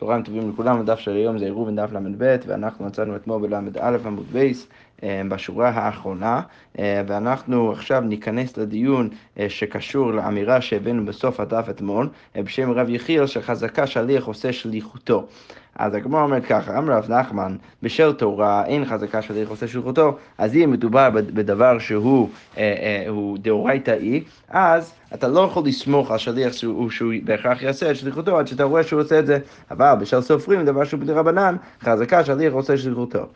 צהריים 0.00 0.22
טובים 0.22 0.50
לכולם, 0.50 0.80
הדף 0.80 0.98
של 0.98 1.10
היום 1.10 1.38
זה 1.38 1.44
עירוב 1.44 1.70
דף 1.70 1.92
ל"ב, 1.92 2.36
ואנחנו 2.46 2.86
מצאנו 2.86 3.16
אתמול 3.16 3.48
בל"א 3.48 3.96
עמוד 4.06 4.26
בייס 4.32 4.66
בשורה 5.28 5.68
האחרונה, 5.68 6.40
אה, 6.78 7.02
ואנחנו 7.06 7.72
עכשיו 7.72 8.00
ניכנס 8.00 8.56
לדיון 8.56 9.08
אה, 9.38 9.46
שקשור 9.48 10.12
לאמירה 10.12 10.60
שהבאנו 10.60 11.04
בסוף 11.04 11.40
הדף 11.40 11.66
אתמול, 11.70 12.08
בשם 12.36 12.70
רב 12.70 12.88
יחיאל, 12.88 13.26
שחזקה 13.26 13.86
שליח 13.86 14.24
עושה 14.24 14.52
שליחותו. 14.52 15.26
אז 15.76 15.94
הגמרא 15.94 16.22
אומרת 16.22 16.44
ככה, 16.44 16.78
אמר 16.78 16.92
רב 16.92 17.10
נחמן, 17.10 17.56
בשל 17.82 18.12
תורה 18.12 18.66
אין 18.66 18.84
חזקה 18.84 19.22
שליח 19.22 19.48
עושה 19.48 19.68
שליחותו, 19.68 20.16
אז 20.38 20.54
אם 20.54 20.70
מדובר 20.70 21.10
בדבר 21.10 21.78
שהוא 21.78 22.28
דאורייתאי, 23.38 24.24
אז 24.48 24.92
אתה 25.14 25.28
לא 25.28 25.40
יכול 25.40 25.66
לסמוך 25.66 26.10
על 26.10 26.18
שליח 26.18 26.52
שהוא, 26.52 26.90
שהוא 26.90 27.12
בהכרח 27.24 27.62
יעשה 27.62 27.90
את 27.90 27.96
שליחותו 27.96 28.38
עד 28.38 28.46
שאתה 28.46 28.64
רואה 28.64 28.82
שהוא 28.82 29.00
עושה 29.00 29.18
את 29.18 29.26
זה, 29.26 29.38
אבל 29.70 29.94
בשל 30.00 30.20
סופרים, 30.20 30.64
דבר 30.64 30.84
שהוא 30.84 31.00
בדרבנן, 31.00 31.56
חזקה 31.82 32.24
שליח 32.24 32.52
עושה 32.52 32.78
שליחותו. 32.78 33.26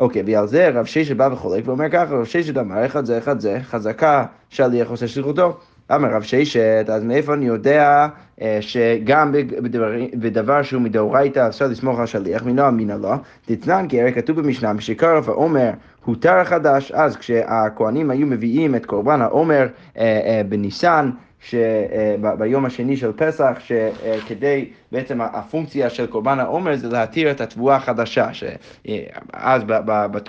אוקיי, 0.00 0.22
ועל 0.26 0.46
זה 0.46 0.68
רב 0.68 0.84
ששת 0.84 1.16
בא 1.16 1.28
וחולק 1.32 1.68
ואומר 1.68 1.88
ככה, 1.88 2.14
רב 2.14 2.24
ששת 2.24 2.56
אמר 2.56 2.86
אחד 2.86 3.04
זה 3.04 3.18
אחד 3.18 3.40
זה, 3.40 3.58
חזקה 3.62 4.24
שליח 4.48 4.90
עושה 4.90 5.08
שליחותו. 5.08 5.58
אמר 5.94 6.08
רב 6.08 6.22
ששת, 6.22 6.86
אז 6.88 7.04
מאיפה 7.04 7.34
אני 7.34 7.46
יודע 7.46 8.08
אה, 8.42 8.58
שגם 8.60 9.32
בדבר, 9.32 9.90
בדבר 10.14 10.62
שהוא 10.62 10.82
מדאורייתא 10.82 11.48
אפשר 11.48 11.66
לסמוך 11.66 11.98
על 11.98 12.06
שליח, 12.06 12.42
מינו 12.42 12.68
אמינא 12.68 12.92
לו, 12.92 13.12
דתנן 13.48 13.86
כי 13.88 14.00
הרי 14.00 14.12
כתוב 14.12 14.40
במשנה, 14.40 14.72
משקרב 14.72 15.28
העומר 15.28 15.70
הותר 16.04 16.32
החדש, 16.34 16.92
אז 16.92 17.16
כשהכוהנים 17.16 18.10
היו 18.10 18.26
מביאים 18.26 18.74
את 18.74 18.86
קורבן 18.86 19.22
העומר 19.22 19.66
אה, 19.98 20.42
אה, 21.54 22.16
בניסן, 22.20 22.50
שביום 22.50 22.64
השני 22.64 22.96
של 22.96 23.12
פסח, 23.16 23.58
שכדי, 23.58 24.70
בעצם 24.92 25.20
הפונקציה 25.20 25.90
של 25.90 26.06
קורבן 26.06 26.40
העומר 26.40 26.76
זה 26.76 26.88
להתיר 26.88 27.30
את 27.30 27.40
התבואה 27.40 27.76
החדשה, 27.76 28.28
שאז 28.32 29.62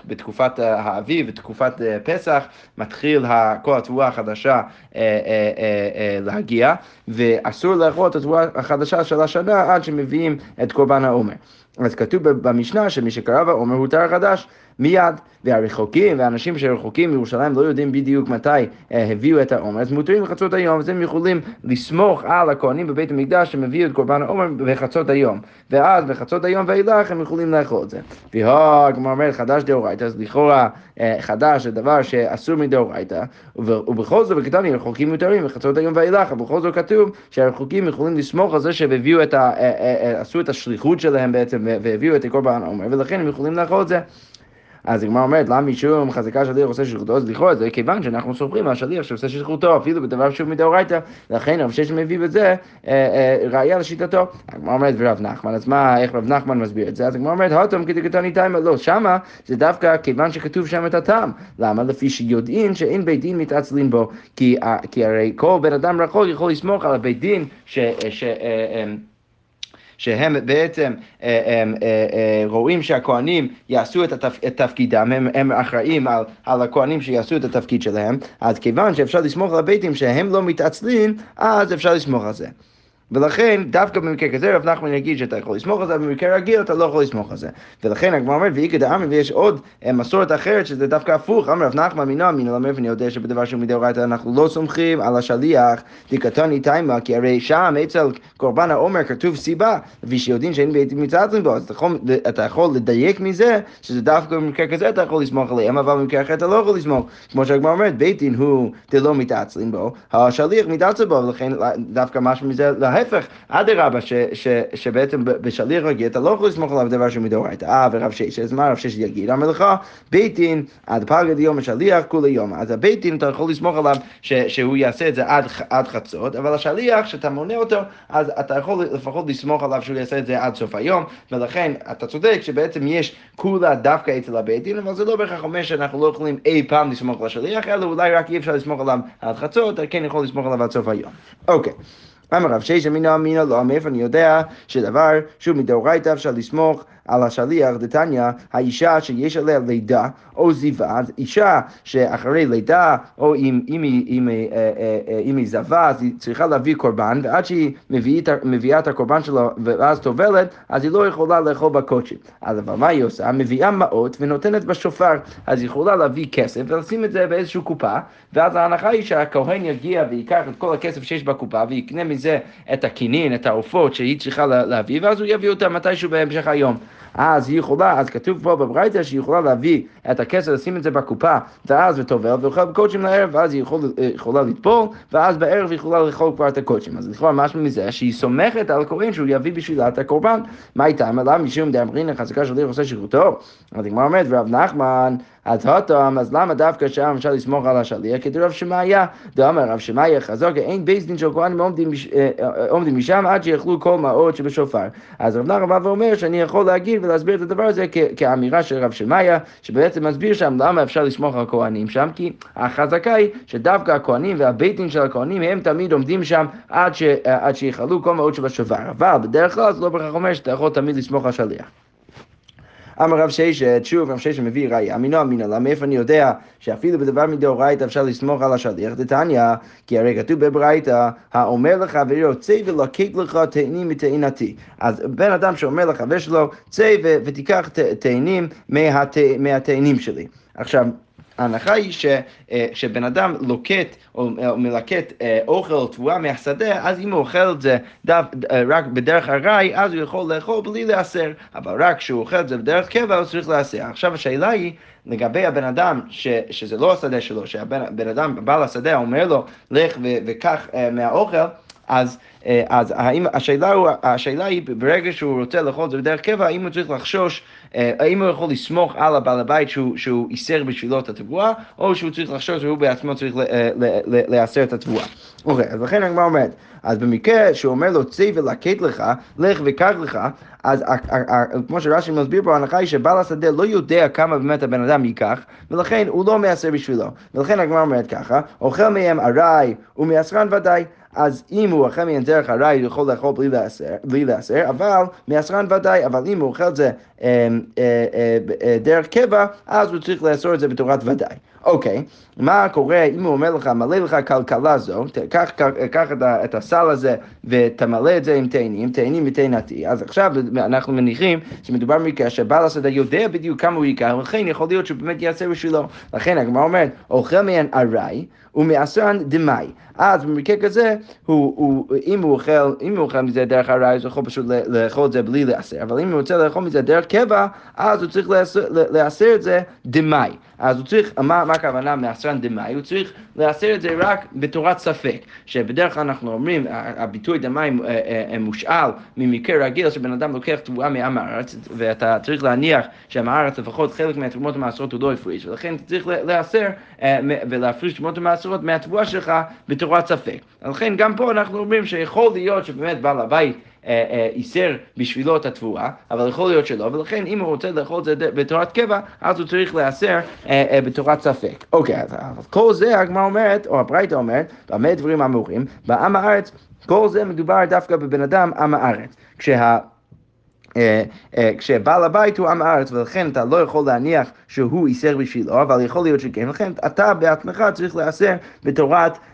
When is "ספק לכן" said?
350.08-350.96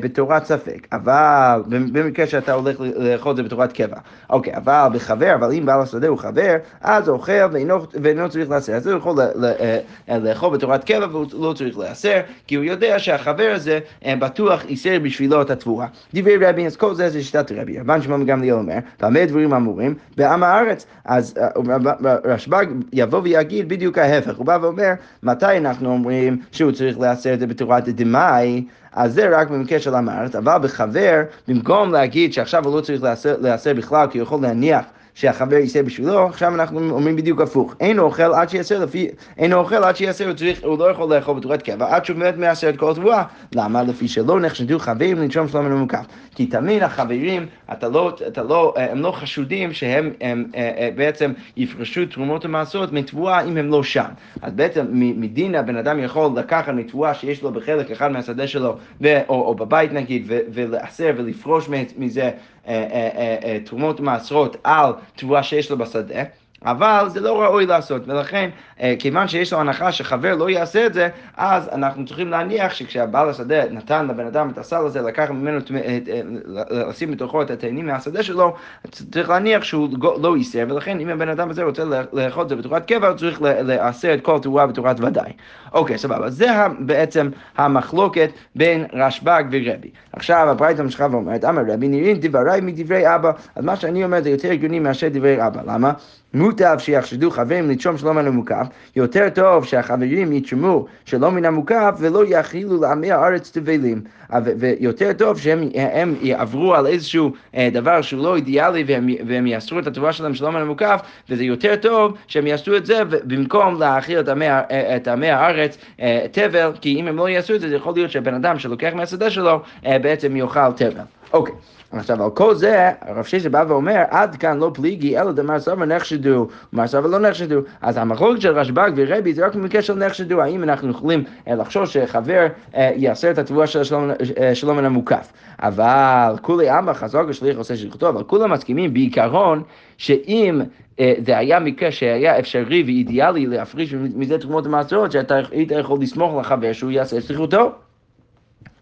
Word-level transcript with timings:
בתורת 0.00 0.44
ספק, 0.44 0.86
אבל 0.92 1.62
במקרה 1.68 2.26
שאתה 2.26 2.52
הולך 2.52 2.80
לאכול 2.80 3.32
את 3.32 3.36
זה 3.36 3.42
בתורת 3.42 3.72
קבע. 3.72 3.96
אוקיי, 4.30 4.56
אבל 4.56 4.88
בחבר, 4.92 5.34
אבל 5.34 5.52
אם 5.52 5.66
בעל 5.66 5.80
השדה 5.80 6.08
הוא 6.08 6.18
חבר, 6.18 6.56
אז 6.80 7.08
הוא 7.08 7.16
אוכל 7.16 7.32
ואינו, 7.52 7.78
ואינו 8.02 8.28
צריך 8.28 8.50
לעשר. 8.50 8.72
אז 8.72 8.86
הוא 8.86 8.98
יכול 8.98 9.16
אה, 9.20 10.18
לאכול 10.18 10.56
בתורת 10.56 10.84
קבע 10.84 11.06
והוא 11.10 11.26
לא 11.40 11.52
צריך 11.52 11.78
לעשר, 11.78 12.20
כי 12.46 12.54
הוא 12.54 12.64
יודע 12.64 12.98
שהחבר 12.98 13.52
הזה 13.54 13.78
בטוח 14.06 14.64
איסר 14.64 14.98
בשבילו 15.02 15.42
את 15.42 15.50
התבואה. 15.50 15.86
דברי 16.14 16.36
רבי, 16.36 16.66
אז 16.66 16.76
כל 16.76 16.94
זה 16.94 17.10
זה 17.10 17.22
שיטת 17.22 17.52
רבי. 17.52 17.80
רבן 17.80 18.02
שמעון 18.02 18.26
גמליאל 18.26 18.54
אומר, 18.54 18.78
במה 19.02 19.26
דברים 19.26 19.54
אמורים? 19.54 19.94
בעם 20.16 20.42
הארץ. 20.42 20.86
אז 21.04 21.34
רשב"ג 22.24 22.66
יבוא 22.92 23.20
ויגיד 23.22 23.68
בדיוק 23.68 23.98
ההפך. 23.98 24.36
הוא 24.36 24.46
בא 24.46 24.58
ואומר, 24.62 24.92
מתי 25.22 25.56
אנחנו 25.56 25.92
אומרים 25.92 26.38
שהוא 26.52 26.72
צריך 26.72 27.00
לעשר 27.00 27.34
את 27.34 27.40
זה 27.40 27.46
בתורת 27.46 27.88
דמאי? 27.88 28.64
אז 28.96 29.14
זה 29.14 29.38
רק 29.38 29.48
במקרה 29.50 29.80
של 29.80 29.94
המארץ, 29.94 30.34
אבל 30.34 30.58
בחבר, 30.62 31.22
במקום 31.48 31.92
להגיד 31.92 32.32
שעכשיו 32.32 32.64
הוא 32.64 32.76
לא 32.76 32.80
צריך 32.80 33.02
להיאסר 33.40 33.74
בכלל, 33.74 34.06
כי 34.10 34.18
הוא 34.18 34.26
יכול 34.26 34.42
להניח 34.42 34.84
שהחבר 35.16 35.56
יישא 35.56 35.82
בשבילו, 35.82 36.26
עכשיו 36.26 36.54
אנחנו 36.54 36.90
אומרים 36.90 37.16
בדיוק 37.16 37.40
הפוך. 37.40 37.74
אין 37.80 37.98
אוכל 37.98 38.34
עד 38.34 38.48
שיעשר 38.48 38.84
לפי, 38.84 39.08
אין 39.38 39.52
אוכל 39.52 39.84
עד 39.84 39.96
שיעשר, 39.96 40.26
הוא, 40.26 40.34
צריך, 40.34 40.60
הוא 40.64 40.78
לא 40.78 40.90
יכול 40.90 41.14
לאכול 41.14 41.36
בתורת 41.36 41.62
קבע, 41.62 41.94
עד 41.94 42.04
שהוא 42.04 42.18
באמת 42.18 42.36
מעשר 42.36 42.68
את 42.68 42.76
כל 42.76 42.90
התבואה. 42.90 43.22
למה? 43.54 43.82
לפי 43.82 44.08
שלא 44.08 44.40
נחשדו 44.40 44.78
חברים 44.78 45.18
לנשום 45.18 45.48
שלום 45.48 45.66
ומוקף. 45.66 46.04
כי 46.34 46.46
תמיד 46.46 46.82
החברים, 46.82 47.46
אתה 47.72 47.88
לא, 47.88 48.16
אתה 48.26 48.42
לא, 48.42 48.74
הם 48.76 49.00
לא 49.00 49.10
חשודים 49.10 49.72
שהם 49.72 50.12
הם, 50.20 50.44
אה, 50.54 50.70
אה, 50.78 50.88
בעצם 50.96 51.32
יפרשו 51.56 52.06
תרומות 52.06 52.44
ומעשרות 52.44 52.92
מתבואה 52.92 53.40
אם 53.40 53.56
הם 53.56 53.70
לא 53.70 53.82
שם. 53.82 54.08
אז 54.42 54.52
בעצם 54.52 54.86
מדין 54.92 55.54
הבן 55.54 55.76
אדם 55.76 56.00
יכול 56.00 56.30
לקחת 56.36 56.72
מתבואה 56.72 57.14
שיש 57.14 57.42
לו 57.42 57.52
בחלק 57.52 57.90
אחד 57.90 58.12
מהשדה 58.12 58.46
שלו, 58.46 58.76
ו, 59.00 59.18
או, 59.28 59.42
או 59.42 59.54
בבית 59.54 59.92
נגיד, 59.92 60.22
ולעשר 60.28 61.12
ולפרוש 61.16 61.68
מזה 61.96 62.22
אה, 62.22 62.26
אה, 62.26 62.30
אה, 62.30 62.55
תרומות 63.64 64.00
מעשרות 64.00 64.56
על 64.64 64.92
תבואה 65.16 65.42
שיש 65.42 65.70
לו 65.70 65.78
בשדה. 65.78 66.22
אבל 66.64 67.04
זה 67.08 67.20
לא 67.20 67.42
ראוי 67.42 67.66
לעשות, 67.66 68.08
ולכן 68.08 68.50
כיוון 68.98 69.28
שיש 69.28 69.52
לו 69.52 69.60
הנחה 69.60 69.92
שחבר 69.92 70.34
לא 70.34 70.50
יעשה 70.50 70.86
את 70.86 70.94
זה, 70.94 71.08
אז 71.36 71.68
אנחנו 71.72 72.06
צריכים 72.06 72.30
להניח 72.30 72.74
שכשהבעל 72.74 73.28
השדה 73.28 73.68
נתן 73.70 74.06
לבן 74.06 74.26
אדם 74.26 74.50
את 74.50 74.58
הסל 74.58 74.86
הזה, 74.86 75.00
לקח 75.00 75.30
ממנו, 75.30 75.58
לשים 76.70 77.10
בתוכו 77.10 77.42
את 77.42 77.50
התאנים 77.50 77.86
מהשדה 77.86 78.22
שלו, 78.22 78.54
צריך 78.90 79.28
להניח 79.28 79.64
שהוא 79.64 79.88
לא 80.22 80.36
ייסר, 80.36 80.64
ולכן 80.68 81.00
אם 81.00 81.08
הבן 81.08 81.28
אדם 81.28 81.50
הזה 81.50 81.62
רוצה 81.62 81.84
לאכול 82.12 82.42
את 82.42 82.48
זה 82.48 82.56
בתורת 82.56 82.88
קבע, 82.88 83.08
הוא 83.08 83.16
צריך 83.16 83.38
לעשר 83.42 84.14
את 84.14 84.20
כל 84.20 84.38
תבואה 84.38 84.66
בתורת 84.66 85.00
ודאי. 85.00 85.32
אוקיי, 85.72 85.98
סבבה. 85.98 86.30
זה 86.30 86.46
בעצם 86.78 87.30
המחלוקת 87.56 88.30
בין 88.54 88.84
רשב"ג 88.92 89.44
ורבי. 89.50 89.90
עכשיו 90.12 90.50
הברייתא 90.50 90.82
ממשיכה 90.82 91.06
ואומרת, 91.10 91.44
אמר 91.44 91.62
רבי 91.72 91.88
נראים 91.88 92.16
דבריי 92.20 92.60
מדברי 92.60 93.14
אבא, 93.14 93.30
אז 93.56 93.64
מה 93.64 93.76
שאני 93.76 94.04
אומר 94.04 94.22
זה 94.22 94.30
יותר 94.30 94.50
הגיוני 94.50 94.78
מאשר 94.78 95.08
דברי 95.08 95.46
אבא. 95.46 95.60
למה? 95.66 95.92
מוטב 96.34 96.76
שיחשדו 96.78 97.30
חברים 97.30 97.70
לתשום 97.70 97.98
שלום 97.98 98.18
על 98.18 98.26
המוקף, 98.26 98.66
יותר 98.96 99.28
טוב 99.34 99.64
שהחברים 99.64 100.32
יתרמו 100.32 100.86
שלום 101.04 101.34
מן 101.34 101.44
המוקף 101.44 101.96
ולא 101.98 102.24
יכילו 102.28 102.80
לעמי 102.80 103.12
הארץ 103.12 103.50
תבלים. 103.50 104.00
ויותר 104.58 105.12
טוב 105.12 105.38
שהם 105.38 105.68
יעברו 106.20 106.74
על 106.74 106.86
איזשהו 106.86 107.32
אה, 107.54 107.68
דבר 107.72 108.02
שהוא 108.02 108.22
לא 108.22 108.36
אידיאלי 108.36 108.84
והם, 108.86 109.08
והם 109.26 109.46
יאסרו 109.46 109.78
את 109.78 109.86
התבואה 109.86 110.12
שלהם 110.12 110.34
שלום 110.34 110.56
על 110.56 110.62
המוקף, 110.62 111.00
וזה 111.30 111.44
יותר 111.44 111.76
טוב 111.76 112.16
שהם 112.26 112.46
יעשו 112.46 112.76
את 112.76 112.86
זה 112.86 113.04
במקום 113.04 113.80
להאכיל 113.80 114.20
את 114.70 115.08
עמי 115.08 115.30
הארץ 115.30 115.78
אה, 116.00 116.26
תבל, 116.32 116.72
כי 116.80 117.00
אם 117.00 117.08
הם 117.08 117.16
לא 117.16 117.28
יעשו 117.28 117.54
את 117.54 117.60
זה, 117.60 117.68
זה 117.68 117.76
יכול 117.76 117.94
להיות 117.94 118.10
שבן 118.10 118.34
אדם 118.34 118.58
שלוקח 118.58 118.90
מהשדה 118.94 119.30
שלו 119.30 119.60
אה, 119.86 119.98
בעצם 119.98 120.36
יאכל 120.36 120.72
תבל. 120.72 121.02
אוקיי. 121.32 121.54
עכשיו, 121.92 122.22
על 122.22 122.30
כל 122.30 122.54
זה, 122.54 122.90
הרב 123.00 123.24
ששת 123.24 123.50
בא 123.50 123.64
ואומר, 123.68 124.02
עד 124.10 124.36
כאן 124.36 124.58
לא 124.58 124.70
פליגי, 124.74 125.18
אלא 125.18 125.32
דמר 125.32 125.60
סבר 125.60 125.84
נחשדו. 125.84 126.15
נחשדו, 126.16 126.48
ומעשיו 126.72 127.04
ולא 127.04 127.18
נחשדו. 127.18 127.60
אז 127.82 127.96
המחלוקת 127.96 128.40
של 128.40 128.58
רשב"ג 128.58 128.90
ורבי 128.96 129.34
זה 129.34 129.46
רק 129.46 129.54
במקרה 129.54 129.82
של 129.82 129.94
נחשדו, 129.94 130.42
האם 130.42 130.62
אנחנו 130.62 130.90
יכולים 130.90 131.24
לחשוב 131.46 131.86
שחבר 131.86 132.46
יעשה 132.74 133.30
את 133.30 133.38
התבואה 133.38 133.66
של 133.66 133.82
שלום 134.54 134.76
מן 134.76 134.84
המוקף. 134.84 135.32
אבל 135.58 136.34
כולי 136.42 136.70
עמא 136.70 136.92
חזק 136.92 137.22
ושליח 137.28 137.56
עושה 137.56 137.76
שליחותו, 137.76 138.08
אבל 138.08 138.22
כולם 138.22 138.52
מסכימים 138.52 138.92
בעיקרון 138.92 139.62
שאם 139.98 140.60
זה 140.98 141.38
היה 141.38 141.60
מקרה 141.60 141.90
שהיה 141.90 142.38
אפשרי 142.38 142.82
ואידיאלי 142.82 143.46
להפריש 143.46 143.94
מזה 143.94 144.38
תרומות 144.38 144.66
ומעשרות, 144.66 145.12
שאתה 145.12 145.34
היית 145.50 145.70
יכול 145.70 145.98
לסמוך 146.00 146.34
על 146.34 146.40
החבר 146.40 146.72
שהוא 146.72 146.90
יעשה 146.90 147.20
שליחותו. 147.20 147.72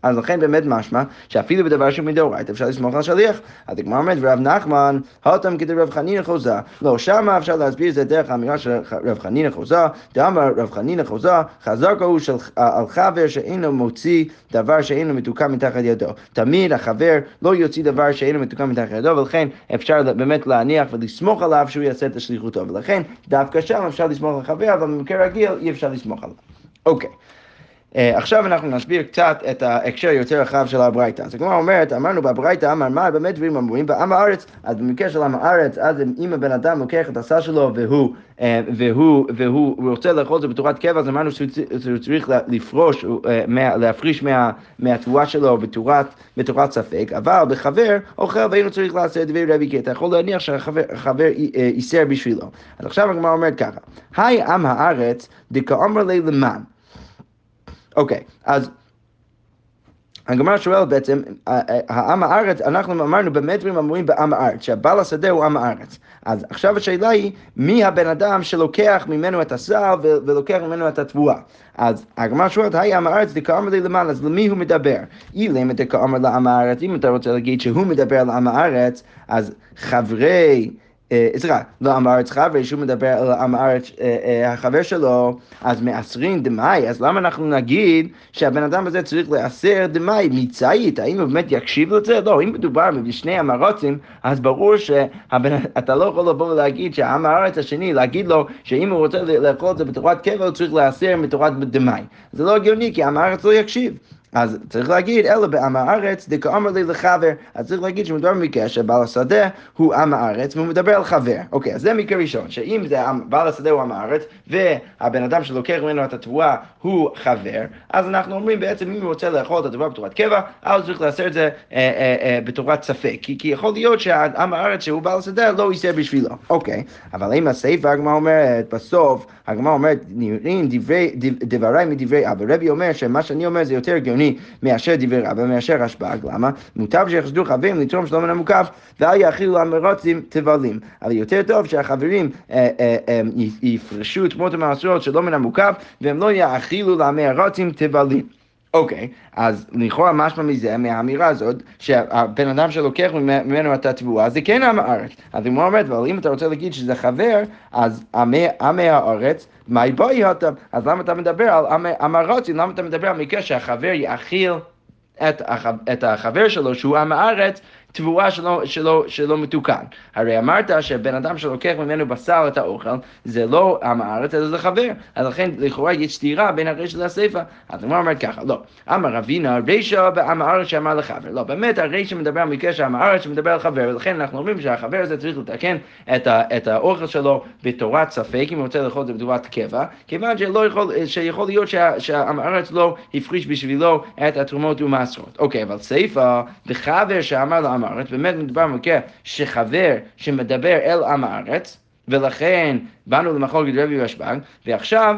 אז 0.05 0.17
לכן 0.19 0.41
באמת 0.41 0.63
משמע 0.67 1.03
שאפילו 1.29 1.65
בדבר 1.65 1.91
שהוא 1.91 2.07
מדאורייתא 2.07 2.53
אפשר 2.53 2.69
לסמוך 2.69 2.95
על 2.95 3.01
השליח. 3.01 3.41
אז 3.67 3.79
הגמרא 3.79 3.99
אומרת, 3.99 4.19
ורב 4.21 4.41
נחמן, 4.41 4.99
הותם 5.25 5.57
כדרב 5.57 5.91
חנינא 5.91 6.23
חוזה. 6.23 6.55
לא, 6.83 6.99
שמה 6.99 7.39
אפשר 7.39 7.57
להסביר 7.57 7.89
את 7.89 7.95
זה 7.95 8.05
דרך 8.05 8.31
האמירה 8.31 8.59
של 8.59 8.79
רב 9.05 9.19
חנינא 9.19 9.51
חוזה, 9.51 9.87
דאמר 10.15 10.53
רב 10.57 10.71
חנינא 10.71 11.05
חוזה, 11.05 11.33
חזקה 11.63 12.05
הוא 12.05 12.19
של, 12.19 12.33
על 12.57 12.89
חבר 12.89 13.29
שאינו 13.29 13.73
מוציא 13.73 14.25
דבר 14.53 14.83
שאינו 14.83 15.15
מתוקן 15.15 15.53
מתחת 15.53 15.81
ידו. 15.83 16.09
תמיד 16.33 16.73
החבר 16.73 17.19
לא 17.43 17.55
יוציא 17.55 17.85
דבר 17.85 18.13
שאינו 18.13 18.39
מתוקן 18.39 18.65
מתחת 18.65 18.93
ידו, 18.93 19.17
ולכן 19.17 19.49
אפשר 19.75 20.03
באמת 20.03 20.47
להניח 20.47 20.89
ולסמוך 20.91 21.43
עליו 21.43 21.67
שהוא 21.69 21.83
יעשה 21.83 22.07
את 22.07 22.17
השליחותו. 22.17 22.69
ולכן 22.69 23.03
דווקא 23.29 23.61
שם 23.61 23.85
אפשר 23.89 24.07
לסמוך 24.07 24.35
על 24.35 24.41
החבר, 24.41 24.75
אבל 24.75 24.87
במקרה 24.87 25.27
רגיל 25.27 25.51
אי 25.61 25.71
אפשר 25.71 25.89
לסמוך 25.89 26.25
עליו. 26.25 26.37
אוקיי. 26.87 27.11
Okay. 27.11 27.34
Uh, 27.95 27.97
עכשיו 28.15 28.47
אנחנו 28.47 28.69
נסביר 28.69 29.03
קצת 29.03 29.43
את 29.51 29.63
ההקשר 29.63 30.09
יותר 30.09 30.41
רחב 30.41 30.67
של 30.67 30.81
הברייתא. 30.81 31.23
אז 31.23 31.35
הגמרא 31.35 31.57
אומרת, 31.57 31.93
אמרנו 31.93 32.23
בברייתא, 32.23 32.73
אמר 32.73 32.89
מה 32.89 33.11
באמת 33.11 33.35
דברים 33.35 33.57
אמורים 33.57 33.87
בעם 33.87 34.13
הארץ, 34.13 34.47
אז 34.63 34.77
במקרה 34.77 35.09
של 35.09 35.23
עם 35.23 35.35
הארץ, 35.35 35.79
אז 35.79 35.97
אם 36.19 36.33
הבן 36.33 36.53
אדם 36.53 36.79
לוקח 36.79 37.09
את 37.09 37.17
הסל 37.17 37.41
שלו 37.41 37.73
והוא, 37.75 38.15
uh, 38.39 38.43
והוא, 38.77 39.27
והוא 39.37 39.91
רוצה 39.91 40.13
לאכול 40.13 40.37
את 40.37 40.43
זה 40.43 40.49
בתורת 40.49 40.79
קבע, 40.79 41.01
אז 41.01 41.09
אמרנו 41.09 41.31
שהוא 41.31 41.99
צריך 42.01 42.31
לפרוש, 42.49 43.05
מה, 43.49 43.77
להפריש 43.77 44.23
מה, 44.23 44.51
מהתבואה 44.79 45.27
שלו 45.27 45.59
בתורת, 45.59 46.07
בתורת 46.37 46.73
ספק, 46.73 47.13
אבל 47.17 47.45
בחבר 47.49 47.99
אוכל 48.19 48.47
והיינו 48.51 48.71
צריך 48.71 48.95
לעשות 48.95 49.23
דברי 49.27 49.45
רבי, 49.45 49.79
אתה 49.79 49.91
יכול 49.91 50.13
להניח 50.13 50.39
שהחבר 50.39 51.29
ייסר 51.57 52.05
בשבילו. 52.09 52.51
אז 52.79 52.87
עכשיו 52.87 53.11
הגמרא 53.11 53.33
אומרת 53.33 53.59
ככה, 53.59 53.81
היי 54.17 54.43
עם 54.43 54.67
הארץ 54.67 55.29
דכאמר 55.53 56.05
לי 56.05 56.21
למען. 56.21 56.74
אוקיי, 57.97 58.21
אז 58.45 58.71
הגמרא 60.29 60.57
שואלת 60.57 60.89
בעצם, 60.89 61.23
העם 61.89 62.23
הארץ, 62.23 62.61
אנחנו 62.61 62.93
אמרנו 62.93 63.33
באמת 63.33 63.61
דברים 63.61 63.79
אמורים 63.79 64.07
בעם 64.07 64.33
הארץ, 64.33 64.63
שהבעל 64.63 65.01
השדה 65.01 65.31
הוא 65.31 65.45
עם 65.45 65.57
הארץ. 65.57 65.99
אז 66.27 66.45
עכשיו 66.51 66.77
השאלה 66.77 67.09
היא, 67.09 67.33
מי 67.57 67.85
הבן 67.85 68.07
אדם 68.07 68.43
שלוקח 68.43 69.05
ממנו 69.09 69.43
את 69.43 69.53
הסל 69.53 69.95
ולוקח 70.03 70.59
ממנו 70.63 70.89
את 70.89 70.99
התבואה? 70.99 71.37
אז 71.79 72.07
הגמרא 72.17 72.49
שואלת, 72.49 72.75
היי 72.75 72.95
עם 72.95 73.07
הארץ 73.07 73.33
דקאמר 73.33 73.69
לי 73.69 73.81
למעלה, 73.81 74.11
אז 74.11 74.25
למי 74.25 74.47
הוא 74.47 74.59
מדבר? 74.59 74.99
אילם 75.35 75.73
דקאמר 75.73 76.19
לעם 76.19 76.47
הארץ, 76.47 76.83
אם 76.83 76.95
אתה 76.95 77.09
רוצה 77.09 77.33
להגיד 77.33 77.61
שהוא 77.61 77.87
מדבר 77.87 78.21
על 78.21 78.31
עם 78.31 78.49
הארץ, 78.49 79.03
אז 79.29 79.55
חברי... 79.77 80.71
אה, 81.13 81.29
סליחה, 81.37 81.61
לא 81.81 81.93
עם 81.93 82.07
הארץ 82.07 82.31
חברי, 82.31 82.65
שהוא 82.65 82.81
מדבר 82.81 83.07
על 83.07 83.33
עם 83.33 83.55
הארץ 83.55 83.91
אה, 84.01 84.17
אה, 84.25 84.53
החבר 84.53 84.83
שלו, 84.83 85.39
אז 85.63 85.83
מעשרים 85.83 86.43
דמאי, 86.43 86.89
אז 86.89 87.01
למה 87.01 87.21
אנחנו 87.21 87.49
נגיד 87.49 88.09
שהבן 88.33 88.63
אדם 88.63 88.87
הזה 88.87 89.03
צריך 89.03 89.31
לעשר 89.31 89.87
דמאי 89.93 90.29
מצאית? 90.33 90.99
האם 90.99 91.21
הוא 91.21 91.29
באמת 91.29 91.47
יקשיב 91.49 91.95
לזה? 91.95 92.21
לא, 92.21 92.43
אם 92.43 92.53
מדובר 92.53 92.91
בשני 93.05 93.39
המרוצים, 93.39 93.99
אז 94.23 94.41
ברור 94.41 94.77
שאתה 94.77 95.95
לא 95.95 96.05
יכול 96.05 96.29
לבוא 96.29 96.53
ולהגיד 96.53 96.95
שהעם 96.95 97.27
הארץ 97.27 97.59
השני, 97.59 97.93
להגיד 97.93 98.29
לו 98.29 98.47
שאם 98.65 98.91
הוא 98.91 98.99
רוצה 98.99 99.23
לאכול 99.23 99.71
את 99.71 99.79
זה 99.79 99.85
בתורת 99.85 100.25
קבע, 100.25 100.45
הוא 100.45 100.53
צריך 100.53 100.75
לעשר 100.75 101.17
מתורת 101.17 101.59
דמאי. 101.59 102.03
זה 102.33 102.45
לא 102.45 102.57
הגיוני, 102.57 102.95
כי 102.95 103.05
עם 103.05 103.17
הארץ 103.17 103.45
לא 103.45 103.55
יקשיב. 103.55 103.95
אז 104.35 104.59
צריך 104.69 104.89
להגיד, 104.89 105.27
אלא 105.27 105.47
בעם 105.47 105.77
הארץ, 105.77 106.29
דכאמר 106.29 106.71
לי 106.71 106.85
לחבר. 106.85 107.31
אז 107.55 107.69
צריך 107.69 107.83
להגיד 107.83 108.07
שמדובר 108.07 108.35
במקרה 108.35 108.69
שבעל 108.69 109.03
השדה 109.03 109.49
הוא 109.77 109.95
עם 109.95 110.15
הארץ, 110.15 110.57
והוא 110.57 110.67
מדבר 110.67 110.95
על 110.95 111.05
חבר. 111.05 111.37
אוקיי, 111.53 111.75
אז 111.75 111.81
זה 111.81 111.95
מקרה 111.95 112.19
ראשון, 112.19 112.51
שאם 112.51 112.85
זה 112.89 112.99
בעל 113.29 113.49
השדה 113.49 113.71
הוא 113.71 113.83
עם 113.83 113.93
הארץ, 113.93 114.23
והבן 114.47 115.23
אדם 115.23 115.45
שלוקח 115.45 115.79
ממנו 115.83 116.05
את 116.05 116.13
התבואה 116.13 116.57
הוא 116.83 117.11
חבר, 117.17 117.63
אז 117.91 118.07
אנחנו 118.09 118.35
אומרים 118.35 118.61
בעצם 118.61 118.91
אם 118.91 119.03
הוא 119.03 119.09
רוצה 119.09 119.31
לאכול 119.31 119.61
את 119.61 119.67
התבואה 119.67 119.89
בתורת 119.89 120.15
קבע, 120.15 120.41
אז 120.63 120.85
צריך 120.85 121.01
לעשות 121.01 121.27
את 121.27 121.33
זה 121.33 121.43
אה, 121.43 121.49
אה, 121.73 122.17
אה, 122.21 122.39
בתורת 122.45 122.83
ספק. 122.83 123.19
כי, 123.23 123.39
כי 123.39 123.49
יכול 123.49 123.73
להיות 123.73 124.01
שהעם 124.01 124.55
הארץ 124.55 124.81
שהוא 124.81 125.03
בעל 125.03 125.19
השדה 125.19 125.51
לא 125.51 125.73
יישא 125.73 125.93
בשבילו. 125.93 126.29
אוקיי, 126.51 126.83
אבל 127.15 127.35
אם 127.35 127.49
הסעיף 127.49 127.85
הגמרא 127.85 128.15
אומרת, 128.15 128.75
בסוף 128.75 129.27
הגמרא 129.47 129.73
אומרת, 129.73 129.99
נראים 130.09 130.67
דברי, 130.71 131.13
דבריי 131.39 131.85
מדברי 131.85 132.33
אבא. 132.33 132.55
רבי 132.55 132.71
אומר 132.71 132.93
שמה 132.93 133.23
שאני 133.23 133.47
אומר 133.47 133.65
זה 133.65 133.75
יותר 133.75 133.95
הגיוני. 133.95 134.24
הגיוני 134.25 134.37
מאשר 134.63 134.95
דברי 134.99 135.21
רבא, 135.21 135.45
מאשר 135.45 135.77
רשב"ג, 135.77 136.19
למה? 136.25 136.51
מוטב 136.77 137.07
שיחשדו 137.09 137.45
חברים 137.45 137.81
לתרום 137.81 138.07
שלום 138.07 138.25
המוקף, 138.25 138.69
ואל 139.01 139.21
יאכילו 139.21 139.59
המרוצים 139.59 140.23
תבלים. 140.29 140.81
אבל 141.03 141.13
יותר 141.13 141.43
טוב 141.43 141.67
שהחברים 141.67 142.31
אה, 142.51 142.69
אה, 142.81 142.97
אה, 143.09 143.21
יפרשו 143.63 144.29
תמות 144.29 144.55
המעשרות 144.55 145.03
שלא 145.03 145.23
מן 145.23 145.35
המוקף, 145.35 145.75
והם 146.01 146.19
לא 146.19 146.33
יאכילו 146.33 146.99
למרוצים 146.99 147.71
תבלים. 147.71 148.44
אוקיי, 148.75 149.09
okay, 149.13 149.37
אז 149.37 149.67
לכאורה 149.73 150.13
משמע 150.13 150.43
מזה, 150.43 150.77
מהאמירה 150.77 151.27
הזאת, 151.27 151.63
שהבן 151.79 152.49
אדם 152.49 152.71
שלוקח 152.71 153.11
ממנו 153.15 153.75
את 153.75 153.87
התבואה 153.87 154.31
זה 154.31 154.41
כן 154.41 154.63
עם 154.63 154.79
הארץ. 154.79 155.11
אז 155.33 155.47
הוא 155.47 155.57
אומר, 155.57 155.81
אבל 155.81 156.07
אם 156.07 156.19
אתה 156.19 156.29
רוצה 156.29 156.49
להגיד 156.49 156.73
שזה 156.73 156.95
חבר, 156.95 157.43
אז 157.73 158.05
עמי 158.61 158.89
הארץ, 158.89 159.47
מה 159.69 159.87
יבואי 159.87 160.25
אותם? 160.25 160.53
אז 160.73 160.87
למה 160.87 161.03
אתה 161.03 161.15
מדבר 161.15 161.45
על 161.45 161.67
עם 162.01 162.17
הרוצים? 162.17 162.57
למה 162.57 162.73
אתה 162.73 162.83
מדבר 162.83 163.09
על 163.09 163.17
מקרה 163.17 163.43
שהחבר 163.43 163.93
יאכיל 163.93 164.53
את 165.93 166.05
החבר 166.05 166.49
שלו, 166.49 166.75
שהוא 166.75 166.97
עם 166.97 167.13
הארץ, 167.13 167.61
תבואה 167.95 168.31
שלא, 168.31 168.63
שלא, 168.65 169.05
שלא 169.09 169.39
מתוקן. 169.39 169.85
הרי 170.15 170.39
אמרת 170.39 170.71
שבן 170.81 171.15
אדם 171.15 171.39
שלוקח 171.39 171.73
ממנו 171.79 172.07
בשר 172.07 172.45
את 172.49 172.59
האוכל, 172.59 172.89
זה 173.25 173.47
לא 173.47 173.81
עם 173.83 174.03
הארץ, 174.03 174.35
אלא 174.35 174.49
זה 174.49 174.59
חבר. 174.59 174.89
אז 175.15 175.27
לכן 175.27 175.51
לכאורה 175.59 175.93
יש 175.93 176.15
סתירה 176.15 176.53
בין 176.53 176.67
הרשע 176.67 177.05
לסיפא. 177.05 177.43
אז 177.69 177.85
הוא 177.85 177.97
אומר 177.97 178.15
ככה, 178.15 178.45
לא. 178.45 178.63
אמר 178.95 179.13
רבינה, 179.13 179.59
רשע 179.69 180.11
בעם 180.11 180.43
הארץ 180.43 180.67
שאמר 180.67 180.95
לחבר. 180.95 181.31
לא, 181.31 181.43
באמת 181.43 181.79
הרשע 181.79 182.17
מדבר 182.17 182.41
על 182.41 182.49
מקרה 182.49 182.73
שעם 182.73 182.95
הארץ 182.95 183.23
שמדבר 183.23 183.51
על 183.51 183.59
חבר, 183.59 183.89
ולכן 183.89 184.21
אנחנו 184.21 184.39
אומרים 184.39 184.61
שהחבר 184.61 184.99
הזה 185.03 185.17
צריך 185.17 185.39
לתקן 185.39 185.77
את, 186.17 186.27
ה, 186.27 186.43
את 186.57 186.69
האוכל 186.69 187.07
שלו 187.07 187.45
בתורת 187.63 188.11
ספק, 188.11 188.47
אם 188.51 188.57
הוא 188.57 188.65
רוצה 188.65 188.83
לאכול 188.83 189.03
את 189.03 189.07
זה 189.07 189.13
בתורת 189.13 189.47
קבע, 189.47 189.85
כיוון 190.07 190.39
שלא 190.39 190.67
יכול, 190.67 191.07
שיכול 191.07 191.47
להיות 191.47 191.69
שעם 191.99 192.41
הארץ 192.41 192.73
לא 192.73 192.97
הפריש 193.15 193.47
בשבילו 193.47 194.05
את 194.29 194.37
התרומות 194.37 194.83
ומעשרות. 194.83 195.37
אוקיי, 195.39 195.63
אבל 195.63 195.79
סיפא, 195.79 196.43
בחבר 196.67 197.21
שאמר 197.21 197.61
לעם 197.61 197.84
הארץ, 197.85 198.11
באמת 198.11 198.35
מדובר 198.35 198.67
במקרה 198.67 198.99
שחבר 199.25 199.97
שמדבר 200.17 200.77
אל 200.77 201.05
עם 201.05 201.25
הארץ, 201.25 201.77
ולכן 202.09 202.77
באנו 203.07 203.35
למחלוקת 203.35 203.73
רבי 203.77 204.03
ושב"ג, 204.03 204.37
ועכשיו 204.67 205.17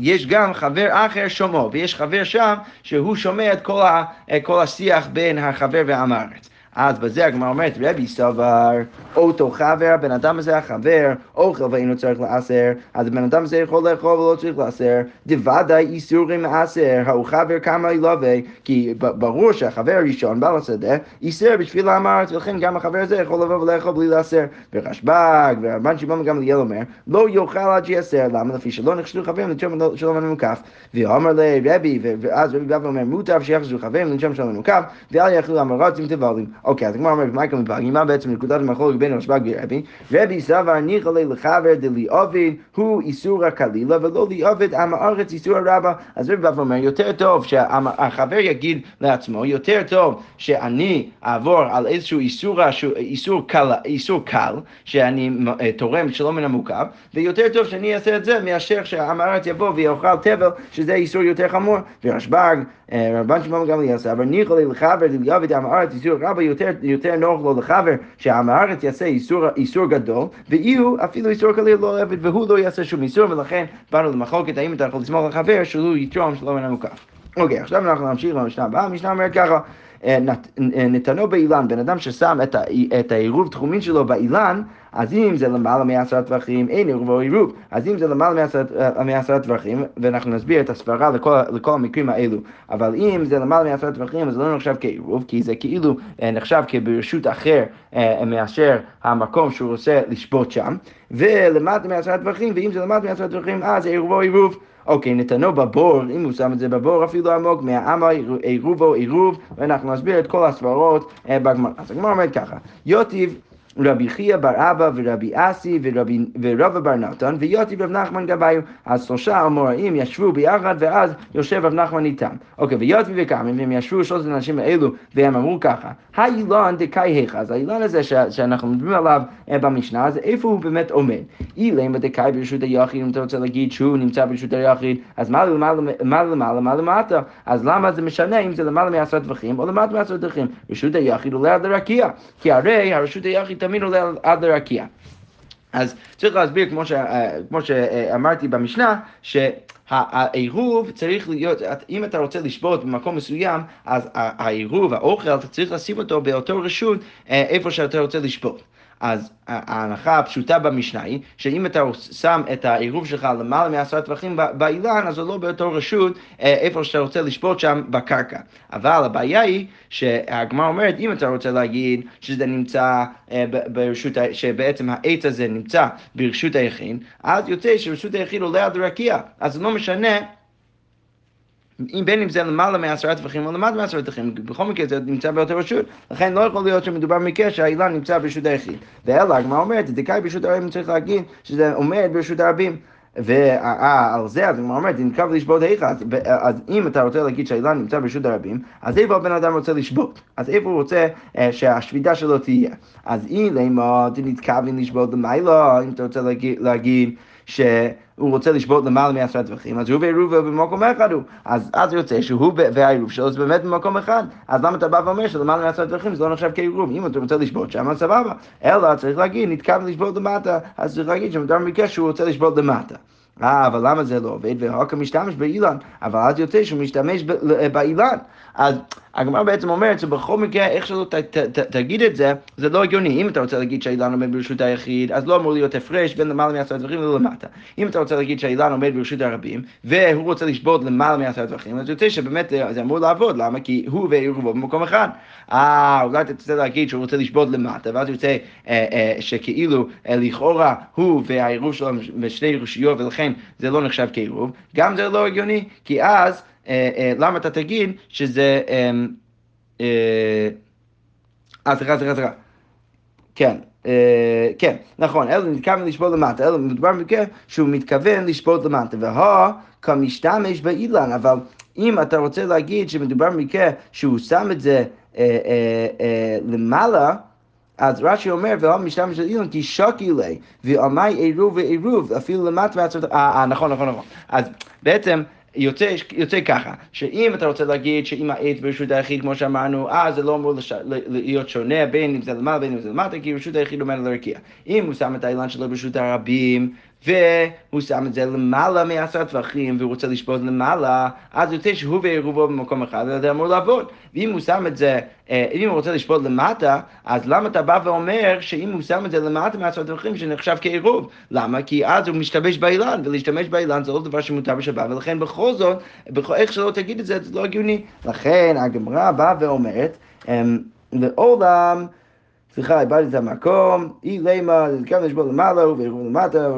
יש 0.00 0.26
גם 0.26 0.54
חבר 0.54 0.88
אחר 0.90 1.28
שומעו, 1.28 1.72
ויש 1.72 1.94
חבר 1.94 2.24
שם 2.24 2.54
שהוא 2.82 3.16
שומע 3.16 3.52
את 3.52 3.60
כל, 3.60 3.82
ה, 3.82 4.04
כל 4.42 4.60
השיח 4.60 5.08
בין 5.12 5.38
החבר 5.38 5.82
ועם 5.86 6.12
הארץ. 6.12 6.48
אז 6.76 6.98
בזה 6.98 7.26
הגמרא 7.26 7.48
אומרת, 7.48 7.72
רבי 7.80 8.06
סבר, 8.06 8.70
אותו 9.16 9.50
חבר, 9.50 9.90
הבן 9.94 10.10
אדם 10.10 10.38
הזה 10.38 10.58
החבר, 10.58 11.12
אוכל 11.36 11.64
ואינו 11.70 11.96
צריך 11.96 12.20
לעשר, 12.20 12.72
אז 12.94 13.06
הבן 13.06 13.24
אדם 13.24 13.44
הזה 13.44 13.56
יכול 13.56 13.90
לאכול 13.90 14.18
ולא 14.18 14.36
צריך 14.36 14.58
לעשר, 14.58 15.00
דוודאי 15.26 15.86
איסורים 15.86 16.42
מעשר, 16.42 17.02
ההוא 17.06 17.26
חבר 17.26 17.58
כמה 17.58 17.92
ילווה, 17.92 18.34
כי 18.64 18.94
ברור 18.98 19.52
שהחבר 19.52 19.92
הראשון, 19.92 20.40
בעל 20.40 20.56
השדה, 20.56 20.96
איסר 21.22 21.56
בשביל 21.58 21.88
האמרת, 21.88 22.32
ולכן 22.32 22.58
גם 22.60 22.76
החבר 22.76 22.98
הזה 22.98 23.16
יכול 23.16 23.42
לבוא 23.42 23.56
ולאכול 23.56 23.92
בלי 23.92 24.08
לעשר. 24.08 24.44
ורשב"ג, 24.72 25.54
ורבן 25.62 25.98
שמעון 25.98 26.24
גמליאל 26.24 26.58
אומר, 26.58 26.80
לא 27.06 27.28
יאכל 27.28 27.58
עד 27.58 27.84
שיעשר, 27.84 28.26
למה? 28.32 28.54
לפי 28.54 28.70
שלא 28.70 28.94
נחשדו 28.94 29.24
חברים 29.24 29.50
לתרום 29.50 29.96
שלום 29.96 30.16
המוקף. 30.16 30.62
ואומר 30.94 31.32
לרבי, 31.32 31.98
ואז 32.20 32.54
רבי 32.54 32.64
בא 32.64 32.78
ואומר, 32.82 33.04
מוטב 33.04 33.42
שיחשדו 33.42 33.78
חברים 33.78 34.12
לתרום 34.12 34.34
שלום 34.34 34.48
המוקף, 34.48 34.82
ואל 35.12 35.32
יאכלו 35.32 35.60
המרות 35.60 35.94
תבלים. 36.08 36.46
אוקיי, 36.64 36.88
אז 36.88 36.94
הגמרא 36.94 37.12
אומרת, 37.12 37.32
מייקל 37.32 37.56
מבגי, 37.56 37.90
מה 37.90 38.04
בעצם 38.04 38.30
נקודת 38.30 38.60
המחלוקת 38.60 38.98
בין 38.98 39.12
רשב"ג 39.12 39.40
ורבי? 39.44 39.82
רבי 40.12 40.40
סבר 40.40 40.80
ניחא 40.80 41.08
לי 41.08 41.24
לחבר 41.24 41.74
דלי 41.74 42.06
עובד 42.06 42.50
הוא 42.74 43.02
איסור 43.02 43.44
הקלילה 43.44 43.96
ולא 44.02 44.26
לי 44.30 44.42
עובד 44.42 44.74
עם 44.74 44.94
הארץ 44.94 45.32
איסור 45.32 45.56
הרבה. 45.56 45.92
אז 46.16 46.30
רבי 46.30 46.42
בא 46.42 46.50
ואומר, 46.56 46.76
יותר 46.76 47.12
טוב 47.12 47.46
שהחבר 47.46 48.38
יגיד 48.38 48.80
לעצמו, 49.00 49.44
יותר 49.44 49.82
טוב 49.88 50.22
שאני 50.36 51.08
אעבור 51.26 51.62
על 51.62 51.86
איזשהו 51.86 52.18
איסור, 52.18 52.58
איסור, 52.96 53.48
קל, 53.48 53.72
איסור 53.84 54.24
קל, 54.24 54.54
שאני 54.84 55.30
תורם 55.76 56.08
שלא 56.08 56.32
מן 56.32 56.44
המוקף, 56.44 56.86
ויותר 57.14 57.48
טוב 57.52 57.66
שאני 57.66 57.94
אעשה 57.94 58.16
את 58.16 58.24
זה 58.24 58.40
מאשר 58.44 58.84
שעם 58.84 59.20
הארץ 59.20 59.46
יבוא 59.46 59.72
ויאכל 59.74 60.16
תבל, 60.16 60.50
שזה 60.72 60.94
איסור 60.94 61.22
יותר 61.22 61.48
חמור. 61.48 61.78
ורשב"ג 62.04 62.56
רבן 62.92 63.42
שמעון 63.42 63.68
גמליאל 63.68 63.98
סבר, 63.98 64.24
ניחא 64.24 64.54
לי 64.54 64.64
לחבר 64.64 65.06
דליאבי 65.06 65.54
עם 65.54 65.66
הארץ 65.66 65.94
איסור 65.94 66.18
רבה 66.20 66.42
יותר, 66.82 67.16
נוח 67.18 67.40
לו 67.42 67.58
לחבר 67.58 67.94
שעם 68.18 68.50
הארץ 68.50 68.84
יעשה 68.84 69.04
איסור, 69.56 69.86
גדול, 69.88 70.26
ואי 70.50 70.74
הוא 70.74 70.98
אפילו 71.04 71.28
איסור 71.30 71.52
כליל 71.52 71.76
לא 71.80 72.00
עבד 72.00 72.26
והוא 72.26 72.48
לא 72.48 72.58
יעשה 72.58 72.84
שום 72.84 73.02
איסור, 73.02 73.30
ולכן 73.30 73.64
באנו 73.92 74.12
למחלוקת 74.12 74.58
האם 74.58 74.72
אתה 74.72 74.84
יכול 74.84 75.00
לסמוך 75.00 75.26
לחבר 75.28 75.64
שהוא 75.64 75.96
יתרום 75.96 76.36
שלא 76.36 76.58
אינו 76.58 76.70
מוקף. 76.70 77.06
אוקיי, 77.36 77.58
עכשיו 77.60 77.90
אנחנו 77.90 78.08
נמשיך 78.08 78.36
למשנה 78.36 78.64
הבאה, 78.64 78.84
המשנה 78.84 79.10
אומרת 79.10 79.32
ככה 79.32 79.58
אה, 80.04 80.18
אה, 80.74 80.88
נתנו 80.88 81.28
באילן, 81.28 81.68
בן 81.68 81.78
אדם 81.78 81.98
ששם 81.98 82.38
את 83.00 83.12
העירוב 83.12 83.48
תחומין 83.48 83.80
שלו 83.80 84.04
באילן, 84.04 84.62
אז 84.92 85.12
אם 85.12 85.36
זה 85.36 85.48
למעלה 85.48 85.84
מעשרה 85.84 86.22
טווחים, 86.22 86.68
אין 86.68 86.88
עירוב 86.88 87.08
או 87.08 87.20
עירוב. 87.20 87.52
אז 87.70 87.88
אם 87.88 87.98
זה 87.98 88.08
למעלה 88.08 88.46
מעשרה 89.04 89.40
טווחים, 89.40 89.84
ואנחנו 89.96 90.30
נסביר 90.30 90.60
את 90.60 90.70
הסברה 90.70 91.10
לכל, 91.10 91.40
לכל 91.52 91.74
המקרים 91.74 92.08
האלו, 92.08 92.38
אבל 92.70 92.94
אם 92.94 93.24
זה 93.24 93.38
למעלה 93.38 93.70
מעשרה 93.70 93.92
טווחים, 93.92 94.28
אז 94.28 94.34
זה 94.34 94.40
לא 94.40 94.56
נחשב 94.56 94.74
כעירוב, 94.80 95.24
כי 95.28 95.42
זה 95.42 95.56
כאילו 95.56 95.96
אה, 96.22 96.30
נחשב 96.30 96.62
כברשות 96.68 97.26
אחר 97.26 97.64
מאשר 98.26 98.78
המקום 99.04 99.50
שהוא 99.50 99.70
רוצה 99.70 100.00
לשבות 100.08 100.52
שם, 100.52 100.76
ולמטה 101.10 101.88
מעשרה 101.88 102.18
טווחים, 102.18 102.52
ואם 102.56 102.70
זה 102.72 102.80
למטה 102.80 103.06
מעשרה 103.08 103.28
טווחים, 103.28 103.62
אז 103.62 103.82
זה 103.82 103.88
עירוב 103.88 104.12
או 104.12 104.20
עירוב. 104.20 104.56
אוקיי, 104.86 105.14
נתנו 105.14 105.52
בבור, 105.52 106.02
אם 106.02 106.24
הוא 106.24 106.32
שם 106.32 106.52
את 106.52 106.58
זה 106.58 106.68
בבור 106.68 107.04
אפילו 107.04 107.30
עמוק, 107.30 107.62
מהעמה 107.62 108.08
עירובו 108.42 108.94
עירוב, 108.94 109.38
ואנחנו 109.56 109.92
נסביר 109.92 110.18
את 110.18 110.26
כל 110.26 110.46
הסברות 110.46 111.12
אה, 111.28 111.38
בגמרא. 111.38 111.72
אז 111.78 111.90
הגמרא 111.90 112.10
אומרת 112.10 112.34
ככה, 112.34 112.56
יוטיב 112.86 113.38
רבי 113.78 114.08
חייא 114.08 114.36
בר 114.36 114.70
אבא 114.70 114.90
ורבי 114.94 115.30
אסי 115.34 115.80
ורבא 116.42 116.80
בר 116.80 116.94
נתן 116.94 117.34
ויוטי 117.38 117.76
רב 117.76 117.90
נחמן 117.90 118.26
גביו. 118.26 118.62
אז 118.86 119.04
שלושה 119.04 119.46
אמוראים 119.46 119.96
ישבו 119.96 120.32
ביחד 120.32 120.74
ואז 120.78 121.14
יושב 121.34 121.64
רב 121.64 121.74
נחמן 121.74 122.04
איתם. 122.04 122.34
אוקיי, 122.58 122.76
ויוטי 122.76 123.12
וקאמים 123.16 123.58
והם 123.58 123.72
ישבו 123.72 124.04
שלושת 124.04 124.26
האנשים 124.26 124.58
האלו 124.58 124.90
והם 125.14 125.36
אמרו 125.36 125.60
ככה, 125.60 125.90
האילן 126.16 126.74
דקאי 126.78 127.12
היכא, 127.12 127.36
אז 127.36 127.50
האילן 127.50 127.82
הזה 127.82 128.02
שאנחנו 128.30 128.68
מדברים 128.68 128.94
עליו 128.94 129.22
אה, 129.50 129.58
במשנה, 129.58 130.06
אז 130.06 130.16
איפה 130.16 130.48
הוא 130.48 130.60
באמת 130.60 130.90
עומד? 130.90 131.20
אילם 131.56 131.96
דקאי 131.96 132.32
ברשות 132.32 132.62
היחיד, 132.62 133.02
אם 133.02 133.10
אתה 133.10 133.20
רוצה 133.20 133.38
להגיד 133.38 133.72
שהוא 133.72 133.96
נמצא 133.96 134.24
ברשות 134.24 134.52
היחיד, 134.52 134.96
אז 135.16 135.30
מה 135.30 135.44
למעלה, 135.44 136.60
מה 136.60 136.74
למטה? 136.74 137.20
אז 137.46 137.66
למה 137.66 137.92
זה 137.92 138.02
משנה 138.02 138.38
אם 138.38 138.52
זה 138.52 138.64
למעלה 138.64 138.90
מעשרה 138.90 139.20
טווחים 139.20 139.58
או 139.58 139.66
למטה 139.66 139.92
מעשרה 139.92 140.18
טווחים? 140.18 140.46
רשות 140.70 140.94
היחיד 140.94 141.32
עולה 141.32 141.54
עד 141.54 141.66
לרקיע, 141.66 142.08
כי 142.40 142.52
הרי 142.52 142.94
הרשות 142.94 143.24
היחיד 143.24 143.61
תמיד 143.62 143.82
עולה 143.82 144.10
עד 144.22 144.44
לרקיע. 144.44 144.86
אז 145.72 145.94
צריך 146.16 146.34
להסביר, 146.34 146.70
כמו, 146.70 146.86
ש, 146.86 146.92
כמו 147.48 147.62
שאמרתי 147.62 148.48
במשנה, 148.48 149.00
שהעירוב 149.22 150.90
צריך 150.90 151.28
להיות, 151.28 151.58
אם 151.90 152.04
אתה 152.04 152.18
רוצה 152.18 152.40
לשבות 152.40 152.84
במקום 152.84 153.16
מסוים, 153.16 153.60
אז 153.84 154.08
העירוב, 154.14 154.94
האוכל, 154.94 155.28
אתה 155.28 155.48
צריך 155.48 155.72
לשים 155.72 155.98
אותו 155.98 156.20
באותו 156.20 156.60
רשות 156.60 156.98
אה, 157.30 157.42
איפה 157.42 157.70
שאתה 157.70 158.00
רוצה 158.00 158.18
לשבות. 158.18 158.62
אז 159.02 159.30
ההנחה 159.46 160.18
הפשוטה 160.18 160.58
במשנה 160.58 161.02
היא, 161.02 161.20
שאם 161.36 161.66
אתה 161.66 161.82
שם 162.12 162.42
את 162.52 162.64
העירוב 162.64 163.06
שלך 163.06 163.28
למעלה 163.38 163.68
מעשרה 163.68 164.02
טווחים 164.02 164.38
באילן, 164.54 165.04
אז 165.06 165.14
זה 165.14 165.22
לא 165.22 165.36
באותו 165.36 165.72
רשות 165.72 166.18
אה, 166.42 166.54
איפה 166.54 166.84
שאתה 166.84 166.98
רוצה 166.98 167.22
לשפוט 167.22 167.58
שם 167.60 167.82
בקרקע. 167.90 168.40
אבל 168.72 169.04
הבעיה 169.04 169.40
היא 169.40 169.66
שהגמרא 169.90 170.68
אומרת, 170.68 170.94
אם 170.98 171.12
אתה 171.12 171.28
רוצה 171.28 171.50
להגיד 171.50 172.06
שזה 172.20 172.46
נמצא 172.46 173.04
אה, 173.32 173.44
ברשות, 173.66 174.12
שבעצם 174.32 174.90
העץ 174.90 175.24
הזה 175.24 175.48
נמצא 175.48 175.86
ברשות 176.14 176.56
היחיד, 176.56 177.04
אז 177.22 177.48
יוצא 177.48 177.78
שרשות 177.78 178.14
היחיד 178.14 178.42
עולה 178.42 178.64
עד 178.64 178.76
רקיע. 178.76 179.18
אז 179.40 179.52
זה 179.52 179.60
לא 179.60 179.70
משנה 179.70 180.18
בין 182.04 182.22
אם 182.22 182.28
זה 182.28 182.42
למעלה 182.42 182.78
מעשרה 182.78 183.14
טווחים 183.14 183.46
או 183.46 183.52
למטה 183.52 183.76
מעשרה 183.76 184.02
טווחים, 184.02 184.34
בכל 184.34 184.64
מקרה 184.64 184.86
זה 184.86 185.00
נמצא 185.00 185.30
באותה 185.30 185.54
רשות, 185.54 185.86
לכן 186.10 186.32
לא 186.32 186.40
יכול 186.40 186.64
להיות 186.64 186.84
שמדובר 186.84 187.18
במקרה 187.18 187.50
שהאילן 187.50 187.92
נמצא 187.92 188.18
ברשות 188.18 188.46
היחיד. 188.46 188.76
ואלא, 189.06 189.34
הגמרא 189.34 189.60
אומרת, 189.60 189.90
דקאי 189.90 190.20
ברשות 190.20 190.44
הרבים 190.44 190.68
צריך 190.68 190.88
להגיד 190.88 191.22
שזה 191.44 191.72
עומד 191.74 192.10
ברשות 192.12 192.40
הרבים. 192.40 192.76
ועל 193.16 194.28
זה, 194.28 194.48
אז 194.48 194.58
הגמרא 194.58 194.76
אומרת, 194.76 194.94
נקרב 194.98 195.32
לשבות 195.32 195.62
היכא, 195.62 195.94
אז 196.26 196.54
אם 196.68 196.86
אתה 196.86 197.02
רוצה 197.02 197.22
להגיד 197.22 197.46
שהאילן 197.46 197.78
נמצא 197.78 197.98
ברשות 197.98 198.24
הרבים, 198.24 198.62
אז 198.82 198.98
איפה 198.98 199.16
הבן 199.16 199.32
אדם 199.32 199.54
רוצה 199.54 199.72
לשבות? 199.72 200.20
אז 200.36 200.50
איפה 200.50 200.68
הוא 200.68 200.78
רוצה 200.78 201.06
אה, 201.38 201.52
שהשביתה 201.52 202.14
שלו 202.14 202.38
תהיה? 202.38 202.70
אז 203.04 203.26
אם 203.30 203.50
למה 203.54 204.08
נתכוון 204.16 204.78
לשבות 204.78 205.12
למעלה, 205.12 205.80
אם 205.82 205.88
אתה 205.88 206.02
רוצה 206.02 206.20
להגיד 206.60 207.14
שהוא 207.54 208.30
רוצה 208.30 208.52
לשבות 208.52 208.84
למעלה 208.84 209.12
מעשרה 209.12 209.42
טווחים, 209.42 209.78
אז 209.78 209.90
הוא 209.90 210.00
ועירובו 210.00 210.42
במקום 210.42 210.82
אחד 210.82 211.12
הוא. 211.12 211.22
אז 211.44 211.70
אז 211.72 211.92
יוצא 211.92 212.22
שהוא 212.22 212.52
והעירוב 212.56 213.10
שלו 213.10 213.32
זה 213.32 213.38
באמת 213.38 213.64
במקום 213.64 213.96
אחד. 213.96 214.24
אז 214.48 214.64
למה 214.64 214.76
אתה 214.76 214.88
בא 214.88 215.00
ואומר 215.04 215.28
שלמעלה 215.28 215.64
מעשרה 215.64 215.86
טווחים 215.86 216.14
זה 216.14 216.24
לא 216.24 216.32
נחשב 216.32 216.50
כעירוב? 216.54 216.90
אם 216.90 217.06
אתה 217.06 217.18
רוצה 217.18 217.36
לשבות 217.36 217.72
שם, 217.72 217.90
אז 217.90 217.98
סבבה. 217.98 218.32
אלא 218.64 218.94
צריך 218.94 219.18
להגיד, 219.18 219.48
נתכוון 219.48 219.86
לשבות 219.86 220.16
למטה, 220.16 220.58
אז 220.78 220.94
צריך 220.94 221.08
להגיד 221.08 221.32
שמותר 221.32 221.58
ביקש 221.58 221.94
שהוא 221.94 222.08
רוצה 222.08 222.24
לשבות 222.24 222.56
למטה. 222.56 222.94
אה, 223.42 223.66
אבל 223.66 223.90
למה 223.90 224.04
זה 224.04 224.20
לא 224.20 224.28
עובד? 224.28 224.54
והוקר 224.58 224.96
משתמש 224.96 225.34
באילן, 225.34 225.76
אבל 226.02 226.18
אז 226.18 226.38
יוצא 226.38 226.64
שהוא 226.64 226.80
משתמש 226.80 227.22
באילן. 227.72 228.16
אז 228.54 228.76
הגמרא 229.14 229.42
בעצם 229.42 229.70
אומרת 229.70 230.00
שבכל 230.00 230.38
מקרה, 230.38 230.66
איך 230.66 230.86
שלא 230.86 231.06
ת, 231.10 231.14
ת, 231.14 231.36
ת, 231.36 231.58
תגיד 231.58 232.02
את 232.02 232.16
זה, 232.16 232.32
זה 232.56 232.68
לא 232.68 232.82
הגיוני. 232.82 233.22
אם 233.22 233.28
אתה 233.28 233.40
רוצה 233.40 233.58
להגיד 233.58 233.82
שהאילן 233.82 234.12
עומד 234.12 234.32
ברשות 234.32 234.60
היחיד, 234.60 235.12
אז 235.12 235.26
לא 235.26 235.36
אמור 235.36 235.52
להיות 235.52 235.74
הפרש 235.74 236.14
בין 236.14 236.28
למעלה 236.28 236.52
מעשרה 236.52 236.78
טווחים 236.78 237.00
ולמטה. 237.00 237.46
אם 237.78 237.86
אתה 237.86 237.98
רוצה 237.98 238.16
להגיד 238.16 238.40
שהאילן 238.40 238.72
עומד 238.72 238.92
ברשות 238.94 239.20
הרבים, 239.20 239.62
והוא 239.84 240.24
רוצה 240.24 240.46
לשבות 240.46 240.84
למעלה 240.84 241.16
מעשרה 241.16 241.46
טווחים, 241.46 241.78
אז 241.78 241.88
יוצא 241.88 242.08
שבאמת 242.08 242.52
זה 242.70 242.80
אמור 242.80 242.98
לעבוד. 242.98 243.36
למה? 243.36 243.60
כי 243.60 243.84
הוא 243.88 244.08
ועירובו 244.10 244.54
במקום 244.54 244.82
אחד. 244.82 245.08
אה, 245.52 246.02
אולי 246.02 246.20
אתה 246.20 246.32
רוצה 246.32 246.54
להגיד 246.54 246.88
שהוא 246.88 247.00
רוצה 247.00 247.16
לשבות 247.16 247.48
למטה, 247.50 247.90
ואז 247.94 248.08
יוצא 248.08 248.36
אה, 248.68 248.86
אה, 248.92 249.16
שכאילו 249.20 249.86
אה, 250.08 250.16
לכאורה 250.16 250.74
הוא 250.94 251.22
והעירוב 251.26 251.74
שלו 251.74 251.88
בשני 252.20 252.56
רשויות, 252.56 253.00
ולכן 253.00 253.32
זה 253.58 253.70
לא 253.70 253.82
נחשב 253.82 254.08
כעירוב. 254.12 254.50
גם 254.76 254.96
זה 254.96 255.08
לא 255.08 255.26
הגיוני, 255.26 255.64
כי 255.84 256.02
אז... 256.02 256.42
אה, 256.68 256.90
אה, 256.96 257.12
למה 257.18 257.38
אתה 257.38 257.50
תגיד 257.50 257.92
שזה... 258.08 258.60
אמ, 258.68 259.08
אה, 259.80 260.48
סליחה, 261.76 261.98
סליחה, 261.98 262.14
סליחה. 262.14 262.30
כן. 263.34 263.56
כן, 264.58 264.76
נכון, 264.98 265.28
אלא 265.28 265.50
מתכוון 265.50 265.84
לשבות 265.84 266.12
למטה, 266.12 266.48
אלא 266.48 266.58
מדובר 266.58 266.92
במקרה 266.92 267.24
שהוא 267.46 267.68
מתכוון 267.68 268.26
לשבות 268.26 268.64
למטה, 268.64 268.96
והא 269.00 269.50
כמשתמש 269.82 270.60
באילן, 270.60 271.12
אבל 271.12 271.36
אם 271.78 272.00
אתה 272.00 272.16
רוצה 272.16 272.44
להגיד 272.44 272.90
שמדובר 272.90 273.30
במקרה 273.30 273.70
שהוא 273.92 274.18
שם 274.18 274.48
את 274.50 274.60
זה 274.60 274.84
למעלה, 276.48 277.14
אז 277.78 278.02
רש"י 278.02 278.30
אומר, 278.30 278.54
והוא 278.60 278.76
משתמש 278.76 279.18
באילן 279.18 279.48
כי 279.48 279.62
שוקי 279.62 280.12
לי, 280.12 280.38
ועמי 280.64 281.14
עירוב 281.14 281.56
ועירוב, 281.56 282.12
אפילו 282.12 282.44
למטה 282.44 282.86
אה, 283.12 283.46
נכון, 283.46 283.72
נכון, 283.72 283.88
נכון. 283.88 284.04
אז 284.28 284.44
בעצם... 284.82 285.22
יוצא, 285.56 285.94
יוצא 286.12 286.40
ככה, 286.40 286.74
שאם 286.92 287.34
אתה 287.34 287.46
רוצה 287.46 287.64
להגיד 287.64 288.06
שאם 288.06 288.30
העץ 288.30 288.60
ברשות 288.60 288.90
היחיד, 288.90 289.20
כמו 289.20 289.34
שאמרנו, 289.34 289.90
אז 289.90 290.14
זה 290.14 290.22
לא 290.22 290.36
אמור 290.36 290.52
לש... 290.54 290.72
להיות 291.08 291.48
שונה 291.48 291.86
בין 291.86 292.14
אם 292.14 292.22
זה 292.22 292.32
למעלה 292.34 292.58
בין 292.58 292.72
אם 292.72 292.78
זה 292.78 292.88
למטה, 292.88 293.20
כי 293.20 293.34
רשות 293.34 293.56
היחיד 293.56 293.80
עומד 293.80 293.98
לרקיע. 294.04 294.38
אם 294.66 294.86
הוא 294.86 294.94
שם 294.94 295.14
את 295.14 295.24
האילן 295.24 295.48
שלו 295.48 295.68
ברשות 295.68 295.96
הרבים, 295.96 296.72
והוא 297.06 297.80
שם 297.80 298.06
את 298.06 298.14
זה 298.14 298.24
למעלה 298.24 298.84
מעשרה 298.84 299.24
טווחים, 299.24 299.76
והוא 299.78 299.88
רוצה 299.88 300.06
לשפוט 300.06 300.40
למעלה, 300.40 301.08
אז 301.32 301.52
יוצא 301.52 301.74
שהוא 301.74 302.00
ועירובו 302.02 302.48
במקום 302.48 302.82
אחד, 302.82 303.04
זה 303.20 303.30
אמור 303.30 303.46
לעבוד. 303.46 303.86
ואם 304.14 304.32
הוא 304.32 304.40
שם 304.40 304.66
את 304.66 304.76
זה, 304.76 305.00
אה, 305.30 305.46
אם 305.52 305.68
הוא 305.68 305.76
רוצה 305.76 305.92
לשפוט 305.92 306.24
למטה, 306.24 306.80
אז 307.04 307.22
למה 307.26 307.48
אתה 307.48 307.62
בא 307.62 307.80
ואומר 307.84 308.38
שאם 308.40 308.72
הוא 308.72 308.82
שם 308.82 309.06
את 309.06 309.10
זה 309.10 309.20
למטה 309.20 309.58
מעשרה 309.58 309.84
טווחים, 309.84 310.16
שנחשב 310.16 310.56
כעירוב? 310.60 311.08
למה? 311.30 311.62
כי 311.62 311.86
אז 311.86 312.08
הוא 312.08 312.16
משתמש 312.16 312.58
באילן, 312.58 313.02
ולהשתמש 313.04 313.48
באילן 313.48 313.84
זה 313.84 313.92
לא 313.92 314.02
דבר 314.02 314.20
שמותר 314.20 314.54
בשבת, 314.54 314.90
ולכן 314.90 315.20
בכל 315.20 315.52
זאת, 315.54 315.78
איך 316.34 316.52
שלא 316.52 316.70
תגיד 316.70 317.00
את 317.00 317.06
זה, 317.06 317.18
זה 317.22 317.34
לא 317.34 317.44
הגיוני. 317.44 317.82
לכן 318.04 318.56
הגמרא 318.58 319.10
באה 319.10 319.34
ואומרת, 319.40 319.96
אמ, 320.28 320.58
לעולם 320.92 321.86
סליחה, 322.54 322.80
איבדתי 322.80 323.08
את 323.08 323.14
המקום, 323.14 323.92
אי 324.04 324.18
לימה, 324.18 324.66
כאן 324.86 325.04
יש 325.04 325.12
בו 325.12 325.22
למעלה 325.22 325.68
ולמטה, 325.68 326.48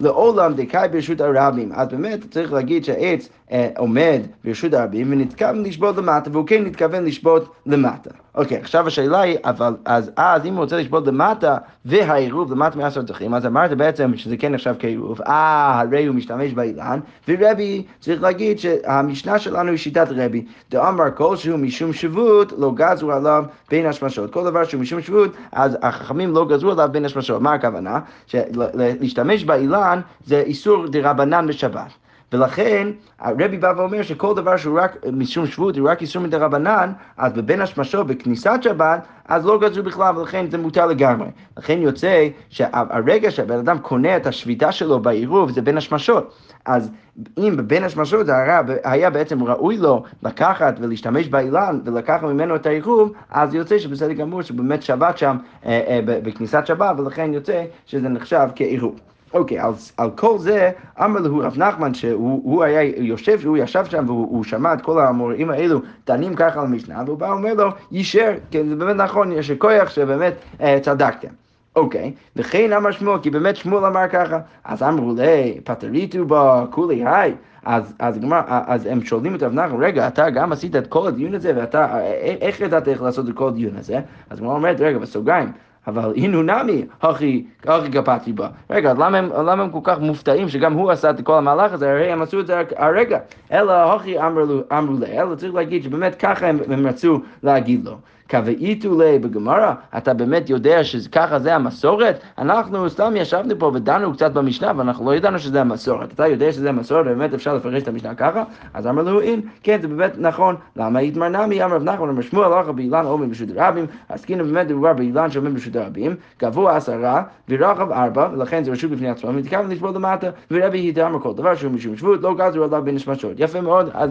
לעולם 0.00 0.54
דקאי 0.54 0.88
ברשות 0.88 1.20
הרבים. 1.20 1.72
אז 1.72 1.88
באמת 1.88 2.30
צריך 2.30 2.52
להגיד 2.52 2.84
שהעץ 2.84 3.28
אה, 3.52 3.68
עומד 3.76 4.20
ברשות 4.44 4.74
הרבים 4.74 5.12
ונתכוון 5.12 5.62
לשבות 5.62 5.96
למטה, 5.96 6.30
והוא 6.32 6.46
כן 6.46 6.64
מתכוון 6.64 7.04
לשבות 7.04 7.54
למטה. 7.66 8.10
אוקיי, 8.38 8.58
עכשיו 8.58 8.86
השאלה 8.86 9.20
היא, 9.20 9.38
אבל 9.44 9.76
אז, 9.84 10.10
אז 10.16 10.46
אם 10.46 10.54
הוא 10.54 10.60
רוצה 10.60 10.76
לשבות 10.76 11.06
למטה 11.06 11.56
והעירוב 11.84 12.52
למטה 12.52 12.78
מעשר 12.78 13.02
תחים, 13.02 13.34
אז 13.34 13.46
אמרת 13.46 13.76
בעצם 13.76 14.12
שזה 14.16 14.36
כן 14.36 14.52
נחשב 14.52 14.74
כעירוב, 14.78 15.22
אה, 15.22 15.80
הרי 15.80 16.06
הוא 16.06 16.16
משתמש 16.16 16.52
באילן, 16.52 17.00
ורבי 17.28 17.84
צריך 18.00 18.22
להגיד 18.22 18.58
שהמשנה 18.58 19.38
שלנו 19.38 19.70
היא 19.70 19.78
שיטת 19.78 20.06
רבי, 20.10 20.44
דאמר 20.70 21.04
כלשהו 21.16 21.58
משום 21.58 21.92
שבות, 21.92 22.52
לא 22.58 22.72
גזרו 22.74 23.12
עליו 23.12 23.44
בין 23.70 23.86
השמשות. 23.86 24.32
כל 24.32 24.44
דבר 24.44 24.64
שהוא 24.64 24.80
משום 24.80 25.00
שבות, 25.00 25.30
אז 25.52 25.78
החכמים 25.82 26.34
לא 26.34 26.48
גזרו 26.48 26.70
עליו 26.70 26.88
בין 26.92 27.04
השמשות. 27.04 27.42
מה 27.42 27.52
הכוונה? 27.52 28.00
שלהשתמש 28.26 29.44
באילן 29.44 30.00
זה 30.24 30.40
איסור 30.40 30.86
דרבנן 30.86 31.46
בשבת. 31.46 32.07
ולכן 32.32 32.88
הרבי 33.18 33.58
בא 33.58 33.72
ואומר 33.76 34.02
שכל 34.02 34.34
דבר 34.34 34.56
שהוא 34.56 34.80
רק 34.80 34.96
משום 35.12 35.46
שבות, 35.46 35.76
הוא 35.76 35.90
רק 35.90 36.02
איסור 36.02 36.22
מדי 36.22 36.36
רבנן, 36.36 36.92
אז 37.16 37.32
בבין 37.32 37.60
השמשו 37.60 38.04
בכניסת 38.04 38.58
שבת, 38.62 39.06
אז 39.28 39.46
לא 39.46 39.60
גזרו 39.60 39.82
בכלל, 39.82 40.18
ולכן 40.18 40.50
זה 40.50 40.58
מותר 40.58 40.86
לגמרי. 40.86 41.28
לכן 41.56 41.78
יוצא 41.82 42.28
שהרגע 42.48 43.30
שהבן 43.30 43.58
אדם 43.58 43.78
קונה 43.78 44.16
את 44.16 44.26
השביתה 44.26 44.72
שלו 44.72 45.00
בעירוב, 45.00 45.50
זה 45.50 45.62
בין 45.62 45.76
השמשות. 45.76 46.34
אז 46.64 46.90
אם 47.38 47.54
בבין 47.56 47.84
השמשות 47.84 48.26
זה 48.26 48.36
היה, 48.36 48.60
היה 48.84 49.10
בעצם 49.10 49.44
ראוי 49.44 49.76
לו 49.76 50.02
לקחת 50.22 50.74
ולהשתמש 50.80 51.28
באילן 51.28 51.80
ולקחת 51.84 52.22
ממנו 52.22 52.56
את 52.56 52.66
העירוב, 52.66 53.12
אז 53.30 53.54
יוצא 53.54 53.78
שבסדר 53.78 54.12
גמור 54.12 54.42
שבאמת 54.42 54.82
שבת 54.82 55.18
שם 55.18 55.36
אה, 55.66 55.80
אה, 55.88 56.00
בכניסת 56.04 56.66
שבת, 56.66 57.00
ולכן 57.00 57.34
יוצא 57.34 57.64
שזה 57.86 58.08
נחשב 58.08 58.48
כעירוב. 58.54 59.00
אוקיי, 59.34 59.58
על, 59.58 59.72
על 59.96 60.10
כל 60.10 60.38
זה 60.38 60.70
אמר 61.04 61.20
לו 61.20 61.38
רב 61.38 61.58
נחמן 61.58 61.94
שהוא 61.94 62.64
היה 62.64 62.82
יושב, 62.82 63.46
הוא 63.46 63.56
ישב 63.56 63.84
שם 63.84 64.04
והוא 64.06 64.44
שמע 64.44 64.74
את 64.74 64.80
כל 64.80 65.00
המוראים 65.00 65.50
האלו 65.50 65.80
דנים 66.06 66.34
ככה 66.34 66.60
על 66.60 66.66
המשנה, 66.66 67.02
והוא 67.06 67.18
בא 67.18 67.24
ואומר 67.24 67.54
לו, 67.54 67.68
יישר, 67.92 68.32
כן, 68.50 68.68
זה 68.68 68.76
באמת 68.76 68.96
נכון, 68.96 69.32
יש 69.32 69.50
כוח 69.50 69.90
שבאמת 69.90 70.34
אה, 70.60 70.78
צדקתם. 70.82 71.28
אוקיי, 71.76 72.12
וכן 72.36 72.72
אמר 72.72 72.90
שמואל, 72.90 73.18
כי 73.22 73.30
באמת 73.30 73.56
שמואל 73.56 73.84
אמר 73.84 74.08
ככה, 74.08 74.38
אז 74.64 74.82
אמרו 74.82 75.14
לי, 75.16 75.60
פטריטו 75.64 76.24
בו, 76.24 76.52
כולי 76.70 77.04
היי. 77.06 77.34
אז, 77.64 77.94
אז, 77.98 78.18
גמר, 78.18 78.40
אז 78.46 78.86
הם 78.86 79.04
שואלים 79.04 79.34
את 79.34 79.42
רב 79.42 79.52
נחמן, 79.52 79.84
רגע, 79.84 80.08
אתה 80.08 80.30
גם 80.30 80.52
עשית 80.52 80.76
את 80.76 80.86
כל 80.86 81.08
הדיון 81.08 81.34
הזה, 81.34 81.52
ואתה, 81.56 82.00
איך 82.40 82.60
ידעת 82.60 82.88
איך 82.88 83.02
לעשות 83.02 83.28
את 83.28 83.34
כל 83.34 83.48
הדיון 83.48 83.76
הזה? 83.76 84.00
אז 84.30 84.40
גמר 84.40 84.50
אומרת, 84.50 84.80
רגע, 84.80 84.98
בסוגריים, 84.98 85.52
אבל 85.86 86.12
הנה 86.16 86.62
נמי, 86.62 86.84
הכי, 87.02 87.44
קפצתי 87.92 88.32
בה. 88.32 88.48
רגע, 88.70 88.92
למה 88.92 89.18
הם, 89.18 89.30
למה 89.32 89.62
הם 89.62 89.70
כל 89.70 89.80
כך 89.82 89.98
מופתעים 90.00 90.48
שגם 90.48 90.72
הוא 90.72 90.90
עשה 90.90 91.10
את 91.10 91.20
כל 91.20 91.38
המהלך 91.38 91.72
הזה? 91.72 91.90
הרי 91.90 92.12
הם 92.12 92.22
עשו 92.22 92.40
את 92.40 92.46
זה 92.46 92.62
הרגע. 92.76 93.18
אלא 93.52 93.72
הכי 93.72 94.18
אמרו 94.18 94.92
לה, 95.00 95.06
אלא 95.06 95.34
צריך 95.34 95.54
להגיד 95.54 95.82
שבאמת 95.82 96.14
ככה 96.14 96.46
הם, 96.46 96.58
הם 96.70 96.86
רצו 96.86 97.20
להגיד 97.42 97.84
לו. 97.84 97.96
קבעיתו 98.28 98.98
לי 98.98 99.18
בגמרא, 99.18 99.72
אתה 99.96 100.14
באמת 100.14 100.50
יודע 100.50 100.84
שככה 100.84 101.38
זה 101.38 101.54
המסורת? 101.54 102.20
אנחנו 102.38 102.90
סתם 102.90 103.12
ישבנו 103.16 103.58
פה 103.58 103.70
ודנו 103.74 104.12
קצת 104.12 104.32
במשנה 104.32 104.72
ואנחנו 104.76 105.06
לא 105.06 105.16
ידענו 105.16 105.38
שזה 105.38 105.60
המסורת. 105.60 106.12
אתה 106.12 106.26
יודע 106.26 106.52
שזה 106.52 106.68
המסורת 106.68 107.06
ובאמת 107.06 107.34
אפשר 107.34 107.54
לפרש 107.54 107.82
את 107.82 107.88
המשנה 107.88 108.14
ככה? 108.14 108.44
אז 108.74 108.86
אמר 108.86 109.02
לו, 109.02 109.20
אין, 109.20 109.40
כן, 109.62 109.78
זה 109.82 109.88
באמת 109.88 110.12
נכון. 110.18 110.56
למה 110.76 111.02
יתמר 111.02 111.28
נמי? 111.28 111.64
אמר 111.64 111.76
רב 111.76 111.82
נחמן, 111.82 112.08
אמר 112.08 112.22
שמואל, 112.22 112.52
הלכה 112.52 112.72
באילן 112.72 113.04
עומד 113.04 113.28
ברשות 113.28 113.48
רבים, 113.56 113.86
אז 114.08 114.24
כן 114.24 114.38
באמת 114.38 114.66
מדובר 114.66 114.92
באילן 114.92 115.30
שעומד 115.30 115.52
ברשות 115.52 115.76
רבים, 115.76 116.16
גבוה 116.42 116.76
עשרה 116.76 117.22
ורחב 117.48 117.92
ארבע, 117.92 118.28
ולכן 118.32 118.64
זה 118.64 118.70
רשות 118.70 118.90
בפני 118.90 119.08
עצמו, 119.08 119.30
ומתכוון 119.30 119.70
לשבור 119.70 119.90
למטה, 119.90 120.30
ורבי 120.50 120.78
היתמר 120.78 121.20
כל 121.20 121.32
דבר 121.34 121.54
שהוא 121.54 121.72
משום 121.72 121.96
שבות, 121.96 122.22
לא 122.22 122.34
גזרו 122.34 122.64
עליו 122.64 122.82
בין 122.84 122.94
נשמשות. 122.94 123.32
יפה 123.38 123.60
מאוד, 123.60 123.90
אז 123.94 124.10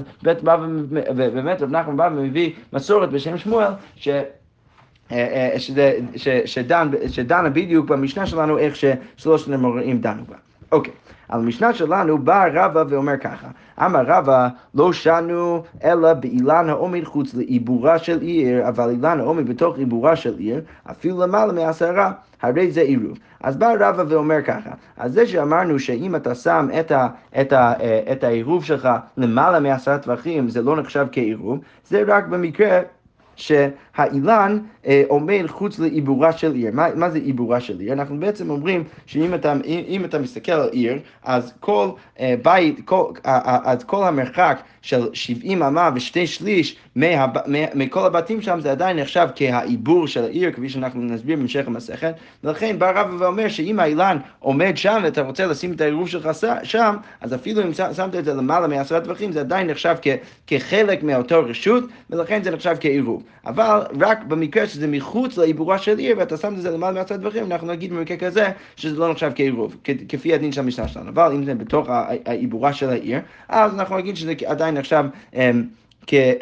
באמת 1.15 1.61
רב 1.61 1.71
נחמן 1.71 1.97
בא 1.97 2.09
ומביא 2.11 2.51
מסורת 2.73 3.09
בשם 3.09 3.37
שמואל, 3.37 3.71
ש... 4.07 4.09
אה, 5.11 5.49
אה, 5.53 5.59
שזה, 5.59 5.99
ש, 6.15 6.27
שדן, 6.45 6.89
שדנה 7.07 7.49
בדיוק 7.49 7.89
במשנה 7.89 8.25
שלנו 8.25 8.57
איך 8.57 8.75
ששלושת 8.75 9.51
המוראים 9.53 9.99
דנו 9.99 10.23
בה. 10.29 10.35
אוקיי, 10.71 10.93
על 11.29 11.39
המשנה 11.39 11.73
שלנו 11.73 12.17
בא 12.17 12.45
רבא 12.53 12.83
ואומר 12.89 13.17
ככה, 13.17 13.47
אמר 13.85 14.03
רבא 14.07 14.47
לא 14.75 14.93
שנו 14.93 15.63
אלא 15.83 16.13
באילן 16.13 16.69
העומד 16.69 17.03
חוץ 17.03 17.33
לעיבורה 17.33 17.99
של 17.99 18.21
עיר, 18.21 18.67
אבל 18.67 18.89
אילן 18.89 19.19
העומד 19.19 19.49
בתוך 19.49 19.77
עיבורה 19.77 20.15
של 20.15 20.37
עיר, 20.37 20.61
אפילו 20.91 21.21
למעלה 21.21 21.53
מעשרה, 21.53 22.11
הרי 22.41 22.71
זה 22.71 22.81
עירוב. 22.81 23.17
אז 23.43 23.57
בא 23.57 23.73
רבא 23.79 24.03
ואומר 24.07 24.41
ככה, 24.41 24.69
אז 24.97 25.13
זה 25.13 25.27
שאמרנו 25.27 25.79
שאם 25.79 26.15
אתה 26.15 26.35
שם 26.35 26.69
את, 26.79 26.91
ה, 26.91 27.07
את, 27.41 27.53
ה, 27.53 27.73
אה, 27.79 28.01
את 28.11 28.23
העירוב 28.23 28.63
שלך 28.63 28.89
למעלה 29.17 29.59
מעשרה 29.59 29.97
טווחים, 29.97 30.49
זה 30.49 30.61
לא 30.61 30.75
נחשב 30.75 31.07
כעירוב, 31.11 31.59
זה 31.87 32.03
רק 32.07 32.27
במקרה 32.27 32.79
שהאילן 33.37 33.71
אה, 34.87 35.03
עומד 35.07 35.43
חוץ 35.47 35.79
לעיבורה 35.79 36.31
של 36.31 36.53
עיר. 36.53 36.71
מה, 36.73 36.87
מה 36.95 37.09
זה 37.09 37.17
עיבורה 37.17 37.59
של 37.59 37.79
עיר? 37.79 37.93
אנחנו 37.93 38.19
בעצם 38.19 38.49
אומרים 38.49 38.83
שאם 39.05 39.33
אתה, 39.33 39.53
אם 39.65 40.05
אתה 40.05 40.19
מסתכל 40.19 40.51
על 40.51 40.69
עיר, 40.71 40.99
אז 41.23 41.53
כל 41.59 41.89
אה, 42.19 42.35
בית, 42.43 42.79
כל, 42.85 43.11
אה, 43.25 43.57
אז 43.63 43.83
כל 43.83 44.03
המרחק 44.03 44.61
של 44.81 45.09
70 45.13 45.63
אמה 45.63 45.89
ושתי 45.95 46.27
שליש 46.27 46.75
מה, 46.95 47.25
מה, 47.45 47.57
מכל 47.75 48.05
הבתים 48.05 48.41
שם 48.41 48.59
זה 48.59 48.71
עדיין 48.71 48.99
נחשב 48.99 49.27
כהעיבור 49.35 50.07
של 50.07 50.23
העיר, 50.23 50.51
כפי 50.51 50.69
שאנחנו 50.69 51.01
נסביר 51.01 51.37
בהמשך 51.37 51.67
המסכת, 51.67 52.13
ולכן 52.43 52.79
בא 52.79 52.91
רב 52.99 53.15
ואומר 53.19 53.47
שאם 53.47 53.79
האילן 53.79 54.17
עומד 54.39 54.77
שם 54.77 55.01
ואתה 55.03 55.21
רוצה 55.21 55.45
לשים 55.45 55.71
את 55.71 55.81
העירוב 55.81 56.07
שלך 56.07 56.29
שם, 56.63 56.95
אז 57.21 57.33
אפילו 57.33 57.63
אם 57.63 57.73
שמת 57.73 58.15
את 58.15 58.25
זה 58.25 58.33
למעלה 58.33 58.67
מעשרה 58.67 59.01
טווחים, 59.01 59.31
זה 59.31 59.39
עדיין 59.39 59.67
נחשב 59.67 59.95
כ, 60.01 60.07
כחלק 60.47 61.03
מאותו 61.03 61.43
רשות, 61.45 61.83
ולכן 62.09 62.43
זה 62.43 62.51
נחשב 62.51 62.75
כעירוב. 62.79 63.23
אבל 63.45 63.81
רק 63.99 64.23
במקרה 64.23 64.67
שזה 64.67 64.87
מחוץ 64.87 65.37
לעיבורה 65.37 65.77
של 65.77 65.97
עיר 65.97 66.15
ואתה 66.17 66.37
שם 66.37 66.53
את 66.53 66.61
זה 66.61 66.71
למעלה 66.71 66.99
מעשרה 67.01 67.17
טווחים, 67.17 67.51
אנחנו 67.51 67.67
נגיד 67.67 67.93
במקרה 67.93 68.17
כזה 68.17 68.49
שזה 68.75 68.99
לא 68.99 69.11
נחשב 69.11 69.31
כעירוב, 69.35 69.75
כפי 70.09 70.33
הדין 70.33 70.51
של 70.51 70.61
המשנה 70.61 70.87
שלנו. 70.87 71.09
אבל 71.09 71.31
אם 71.31 71.43
זה 71.43 71.55
בתוך 71.55 71.89
העיבורה 72.25 72.73
של 72.73 72.89
העיר, 72.89 73.19
אז 73.49 73.73
אנחנו 73.73 73.97
נגיד 73.97 74.17
שזה 74.17 74.33
עדיין 74.45 74.77
נחשב 74.77 75.03
אמ, 75.33 75.63
אה, 76.13 76.33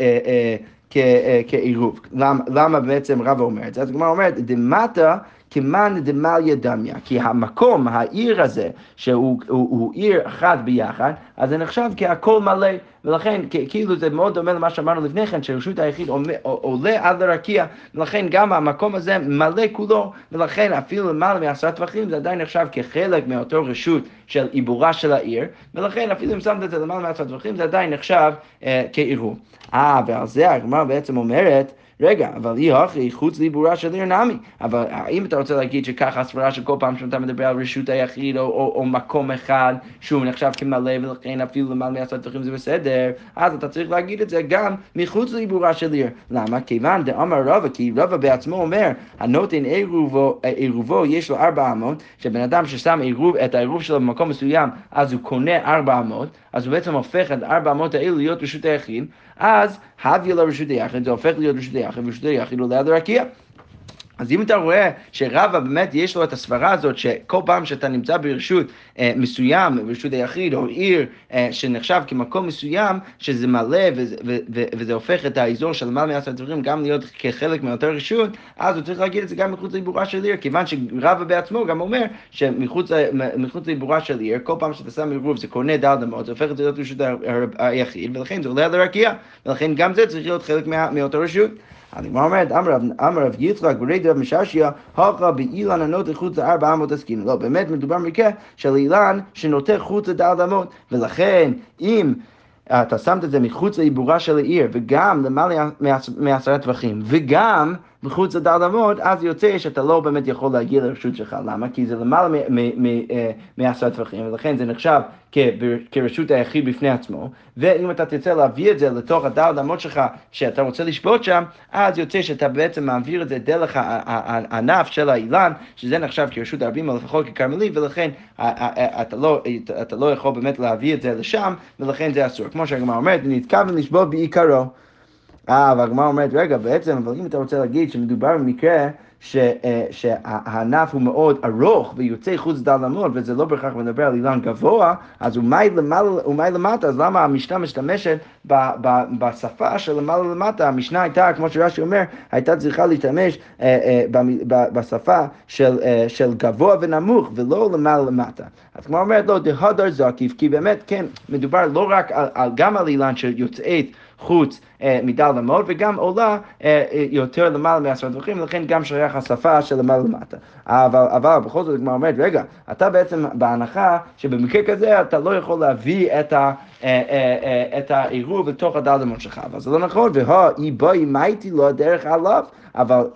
אה, 0.96 1.42
כעירוב. 1.48 2.00
למה 2.48 2.80
בעצם 2.80 3.22
רב 3.22 3.42
אומר 3.42 3.68
את 3.68 3.74
זה? 3.74 3.82
אז 3.82 3.90
הגמרא 3.90 4.10
אומרת, 4.10 4.40
דמטה 4.40 5.18
כמאן 5.56 6.00
דמליה 6.00 6.56
דמיה, 6.56 6.96
כי 7.06 7.20
המקום, 7.20 7.88
העיר 7.88 8.42
הזה, 8.42 8.70
שהוא 8.96 9.40
הוא, 9.48 9.68
הוא 9.70 9.94
עיר 9.94 10.28
אחת 10.28 10.60
ביחד, 10.66 11.14
אז 11.38 11.50
זה 11.50 11.58
נחשב 11.58 11.90
כהכל 11.98 12.42
מלא, 12.42 12.68
ולכן 13.06 13.42
כאילו 13.70 13.96
זה 13.96 14.10
מאוד 14.10 14.34
דומה 14.34 14.54
למה 14.54 14.70
שאמרנו 14.70 15.02
לפני 15.02 15.28
כן, 15.28 15.44
שרשות 15.44 15.80
היחיד 15.80 16.10
עולה 16.42 17.10
עד 17.10 17.24
לרקיע, 17.24 17.66
ולכן 17.96 18.26
גם 18.32 18.54
המקום 18.54 18.96
הזה 18.96 19.18
מלא 19.18 19.64
כולו, 19.72 20.12
ולכן 20.32 20.74
אפילו 20.74 21.10
למעלה 21.10 21.40
מעשרה 21.40 21.72
טווחים 21.72 22.10
זה 22.10 22.16
עדיין 22.16 22.42
נחשב 22.42 22.68
כחלק 22.72 23.28
מאותו 23.28 23.64
רשות 23.64 24.04
של 24.28 24.48
עיבורה 24.52 24.94
של 24.94 25.14
העיר, 25.14 25.46
ולכן 25.76 26.12
אפילו 26.12 26.34
אם 26.34 26.40
שמת 26.40 26.64
את 26.64 26.72
זה 26.72 26.80
למעלה 26.80 27.02
מעשרה 27.02 27.28
טווחים 27.28 27.56
זה 27.56 27.64
עדיין 27.64 27.94
נחשב 27.94 28.32
אה, 28.64 28.86
כעירוב. 28.94 29.40
אה, 29.74 30.02
ועל 30.08 30.28
זה 30.28 30.52
הגמרא 30.52 30.84
בעצם 30.84 31.18
אומרת, 31.18 31.72
רגע, 32.02 32.30
אבל 32.36 32.58
היא 32.58 32.74
הכי 32.74 33.12
חוץ 33.12 33.40
ליבורה 33.40 33.76
של 33.76 33.94
עיר 33.94 34.06
נמי. 34.06 34.38
אבל 34.62 34.86
האם 34.90 35.26
אתה 35.26 35.38
רוצה 35.38 35.56
להגיד 35.56 35.86
שככה 35.86 36.22
הסברה 36.22 36.52
שכל 36.52 36.76
פעם 36.80 36.98
שאתה 36.98 37.20
מדבר 37.20 37.46
על 37.46 37.62
רשות 37.62 37.90
היחיד 37.90 38.38
או, 38.38 38.44
או, 38.44 38.74
או 38.76 38.86
מקום 38.86 39.32
אחד 39.32 39.76
שהוא 40.00 40.26
נחשב 40.26 40.52
כמלא 40.58 40.92
ולכן 41.02 41.42
אפילו 41.42 41.72
למעלה 41.72 42.00
מעשרת 42.00 42.22
דרכים 42.22 42.44
זה 42.44 42.52
בסדר, 42.52 43.12
אז 43.36 43.54
אתה 43.54 43.70
צריך 43.70 43.90
להגיד 43.90 44.22
את 44.22 44.30
זה 44.30 44.42
גם 44.42 44.76
מחוץ 44.96 45.34
ליבורה 45.34 45.74
של 45.74 45.94
עיר. 45.94 46.08
למה? 46.32 46.62
כיוון 46.62 47.04
דאמר 47.04 47.42
רבא, 47.46 47.70
כי 47.70 47.92
רבא 47.98 48.18
בעצמו 48.18 48.56
אומר, 48.56 48.90
הנותן 49.20 49.64
עירובו, 49.66 50.40
עירובו 50.44 51.06
יש 51.06 51.30
לו 51.30 51.38
ארבע 51.38 51.72
אמות, 51.72 52.04
שבן 52.18 52.42
אדם 52.42 52.66
ששם 52.66 53.00
עירוב, 53.02 53.36
את 53.36 53.56
העירוב 53.56 53.84
שלו 53.84 54.00
במקום 54.00 54.30
מסוים, 54.30 54.70
אז 54.92 55.14
הוא 55.14 55.22
קונה 55.22 55.58
ארבע 55.76 56.00
אמות, 56.00 56.30
אז 56.56 56.66
הוא 56.66 56.72
בעצם 56.72 56.94
הופך 56.94 57.32
את 57.32 57.44
ארבע 57.44 57.72
אמות 57.72 57.96
האלו 57.96 58.18
להיות 58.18 58.44
רשות 58.44 58.66
היחיד, 58.66 59.06
אז 59.38 59.80
הביא 60.04 60.34
לרשות 60.34 60.70
היחיד, 60.70 61.04
זה 61.04 61.12
הופך 61.12 61.34
להיות 61.38 61.56
רשות 61.58 61.76
היחיד, 61.76 62.06
ורשות 62.06 62.24
היחיד 62.24 62.60
עולה 62.60 62.80
עד 62.80 62.88
הרקיע. 62.88 63.24
אז 64.18 64.32
אם 64.32 64.42
אתה 64.42 64.56
רואה 64.56 64.92
שרבא 65.12 65.60
באמת 65.60 65.90
יש 65.94 66.16
לו 66.16 66.24
את 66.24 66.34
הסברה 66.34 66.72
הזאת 66.72 66.98
שכל 66.98 67.42
פעם 67.46 67.66
שאתה 67.66 67.88
נמצא 67.88 68.18
ברשות 68.18 68.66
אה, 69.00 69.14
מסוים, 69.16 69.88
ברשות 69.88 70.14
היחיד 70.14 70.54
או 70.54 70.66
עיר 70.66 71.06
אה, 71.34 71.48
שנחשב 71.52 72.02
כמקום 72.08 72.48
מסוים, 72.48 72.98
שזה 73.20 73.48
מלא 73.48 73.88
וזה, 73.96 74.16
ו, 74.26 74.38
ו, 74.54 74.64
וזה 74.76 74.94
הופך 74.94 75.26
את 75.26 75.38
האזור 75.38 75.74
של 75.74 75.86
למעלה 75.86 76.14
מעשר 76.14 76.32
דברים 76.32 76.62
גם 76.62 76.82
להיות 76.82 77.04
כחלק 77.20 77.64
מאותה 77.64 77.88
רשות, 77.88 78.30
אז 78.58 78.76
הוא 78.76 78.84
צריך 78.84 79.00
להגיד 79.00 79.24
את 79.24 79.30
זה 79.30 79.36
גם 79.36 79.52
מחוץ 79.52 79.74
לעיבורה 79.74 80.06
של 80.06 80.24
עיר, 80.24 80.38
כיוון 80.38 80.66
שרבא 80.66 81.24
בעצמו 81.24 81.66
גם 81.66 81.82
אומר 81.82 82.02
שמחוץ 82.32 82.90
לעיבורה 83.66 84.02
של 84.02 84.20
עיר, 84.20 84.40
כל 84.44 84.56
פעם 84.60 84.74
שאתה 84.74 84.92
שם 84.92 85.12
עירוב 85.12 85.38
זה 85.38 85.48
קונה 85.48 85.78
דל 85.78 85.96
דמות, 85.96 86.26
זה 86.26 86.32
הופך 86.32 86.52
את 86.52 86.58
זה 86.58 86.64
להיות 86.64 86.80
רשות 86.80 86.98
היחיד, 87.58 88.18
ולכן 88.18 88.44
זה 88.44 88.50
עולה 88.50 88.66
על 88.66 88.76
הרקיע, 88.76 89.14
ולכן 89.46 89.76
גם 89.76 89.94
זה 89.94 90.08
צריך 90.08 90.26
להיות 90.26 90.44
חלק 90.44 90.68
מאותה 90.68 91.18
רשות. 91.18 91.52
הגמרא 91.96 92.26
אומרת, 92.26 92.52
אמר 92.52 93.26
רב 93.26 93.36
יצחק 93.40 93.76
ברי 93.80 94.00
רב 94.06 94.18
מששיה, 94.18 94.72
הכה 94.98 95.32
באילן 95.32 95.82
הנוטה 95.82 96.14
חוץ 96.14 96.38
לארבע 96.38 96.74
אמות 96.74 96.92
עסקין. 96.92 97.24
לא, 97.24 97.36
באמת 97.36 97.70
מדובר 97.70 97.98
במקרה 97.98 98.30
של 98.56 98.76
אילן 98.76 99.20
שנוטה 99.34 99.80
חוץ 99.80 100.08
לדעת 100.08 100.40
אמות, 100.40 100.68
ולכן 100.92 101.52
אם... 101.82 102.14
אתה 102.72 102.98
שמת 102.98 103.24
את 103.24 103.32
זה 103.32 103.40
מחוץ 103.40 103.78
לעיבורה 103.78 104.20
של 104.20 104.38
העיר, 104.38 104.68
וגם 104.72 105.24
למעלה 105.24 105.70
מעשרה 106.18 106.58
טווחים, 106.58 107.00
וגם 107.04 107.74
מחוץ 108.06 108.36
לדל 108.36 108.64
אמות, 108.66 109.00
אז 109.00 109.24
יוצא 109.24 109.58
שאתה 109.58 109.84
לא 109.84 110.00
באמת 110.00 110.28
יכול 110.28 110.52
להגיע 110.54 110.84
לרשות 110.84 111.16
שלך. 111.16 111.36
למה? 111.46 111.70
כי 111.70 111.86
זה 111.86 111.96
למעלה 111.96 112.38
אה, 113.12 113.32
מעשרה 113.58 113.90
טפחים, 113.90 114.28
ולכן 114.28 114.58
זה 114.58 114.66
נחשב 114.66 115.02
כרשות 115.92 116.32
היחיד 116.32 116.66
בפני 116.66 116.90
עצמו, 116.90 117.30
ואם 117.58 117.92
אתה 117.92 118.06
תרצה 118.06 118.34
להביא 118.34 118.72
את 118.72 118.80
זה 118.80 118.90
לתוך 118.90 119.26
הדל 119.26 119.56
אמות 119.60 119.80
שלך, 119.80 120.02
שאתה 120.32 120.62
רוצה 120.62 120.84
לשבות 120.84 121.24
שם, 121.24 121.44
אז 121.72 121.98
יוצא 121.98 122.22
שאתה 122.22 122.48
בעצם 122.48 122.86
מעביר 122.86 123.22
את 123.22 123.30
זה 123.30 123.40
דרך 123.40 123.72
הענף 123.76 124.88
של 124.88 125.10
האילן, 125.10 125.52
שזה 125.76 125.98
נחשב 125.98 126.28
כרשות 126.32 126.62
הרבים, 126.62 126.90
או 126.90 126.96
לפחות 126.96 127.26
ככרמלי, 127.26 127.72
ולכן 127.74 128.10
לא, 129.14 129.44
אתה 129.82 129.96
לא 129.96 130.12
יכול 130.12 130.34
באמת 130.34 130.60
להביא 130.60 130.94
את 130.94 131.02
זה 131.02 131.14
לשם, 131.14 131.54
ולכן 131.80 132.14
זה 132.14 132.26
אסור. 132.26 132.48
כמו 132.48 132.68
שהגמרא 132.68 132.98
אומרת, 132.98 133.22
נתכוון 133.24 133.76
לשבות 133.76 134.10
בעיקרו. 134.10 134.66
אה, 135.50 135.74
והגמרא 135.78 136.08
אומרת, 136.08 136.30
רגע, 136.34 136.58
בעצם, 136.58 136.98
אבל 136.98 137.16
אם 137.20 137.26
אתה 137.26 137.38
רוצה 137.38 137.60
להגיד 137.60 137.92
שמדובר 137.92 138.38
במקרה 138.38 138.88
ש- 139.20 139.36
אה, 139.36 139.86
שהענף 139.92 140.94
הוא 140.94 141.02
מאוד 141.02 141.40
ארוך 141.46 141.94
ויוצא 141.98 142.38
חוץ 142.38 142.60
דל 142.60 142.84
עמוד, 142.86 143.12
וזה 143.14 143.34
לא 143.34 143.46
בהכרח 143.46 143.74
מדבר 143.76 144.04
על 144.06 144.14
אילן 144.14 144.42
גבוה, 144.42 144.94
אז 145.20 145.38
למעלה, 145.76 146.10
אולי 146.26 146.52
למטה, 146.52 146.88
אז 146.88 147.00
למה 147.00 147.24
המשנה 147.24 147.58
משתמשת 147.58 148.18
ב- 148.48 148.70
ב- 148.82 149.04
בשפה 149.20 149.80
של 149.80 149.94
למעלה 149.94 150.24
למטה? 150.24 150.68
המשנה 150.68 151.02
הייתה, 151.02 151.34
כמו 151.34 151.50
שרש"י 151.50 151.82
אומר, 151.82 152.02
הייתה 152.32 152.58
צריכה 152.58 152.86
להשתמש 152.86 153.38
אה, 153.62 153.66
אה, 153.84 154.06
במ- 154.12 154.38
ב- 154.48 154.74
בשפה 154.74 155.20
של, 155.48 155.80
אה, 155.84 156.06
של 156.08 156.34
גבוה 156.34 156.76
ונמוך, 156.82 157.30
ולא 157.36 157.70
למעלה 157.74 158.04
למטה. 158.04 158.44
אז 158.76 158.86
כמו 158.86 159.00
אומרת 159.00 159.28
לו, 159.28 159.40
דהדר 159.40 159.92
זקיף, 159.92 160.34
כי 160.38 160.50
באמת, 160.50 160.84
כן, 160.88 161.06
מדובר 161.30 161.68
לא 161.74 161.88
רק 161.90 162.12
על, 162.12 162.28
על, 162.34 162.52
גם 162.56 162.78
על 162.78 162.88
אילן 162.88 163.16
שיוצאת 163.16 163.86
חוץ 164.20 164.62
אה, 164.82 165.00
מדל 165.04 165.32
למות, 165.38 165.66
וגם 165.68 165.96
עולה 165.96 166.38
אה, 166.64 166.84
אה, 166.92 167.06
יותר 167.12 167.50
למעלה 167.50 167.80
מעשרה 167.80 168.12
טווחים, 168.12 168.40
ולכן 168.40 168.64
גם 168.66 168.84
שייך 168.84 169.16
השפה 169.16 169.62
של 169.62 169.76
למעלה 169.76 170.04
למטה. 170.04 170.38
אבל, 170.68 171.06
אבל 171.10 171.40
בכל 171.46 171.64
זאת 171.64 171.76
הגמרא 171.76 171.94
אומרת, 171.94 172.16
רגע, 172.18 172.44
אתה 172.72 172.90
בעצם 172.90 173.26
בהנחה 173.34 173.98
שבמקרה 174.18 174.64
כזה 174.64 175.02
אתה 175.02 175.20
לא 175.20 175.36
יכול 175.36 175.60
להביא 175.60 176.20
את, 176.20 176.34
ה, 176.34 176.52
אה, 176.84 177.02
אה, 177.10 177.80
את 177.80 177.92
העירוב 177.92 178.50
לתוך 178.50 178.76
הדל 178.76 178.98
למות 178.98 179.22
שלך, 179.22 179.42
אבל 179.46 179.60
זה 179.60 179.70
לא 179.70 179.80
נכון, 179.80 180.12
והא 180.14 180.50
היא 180.58 180.74
בואי 180.74 181.06
מייטי 181.06 181.52
לו 181.52 181.72
דרך 181.72 182.06
עליו, 182.06 182.44
אבל 182.76 183.08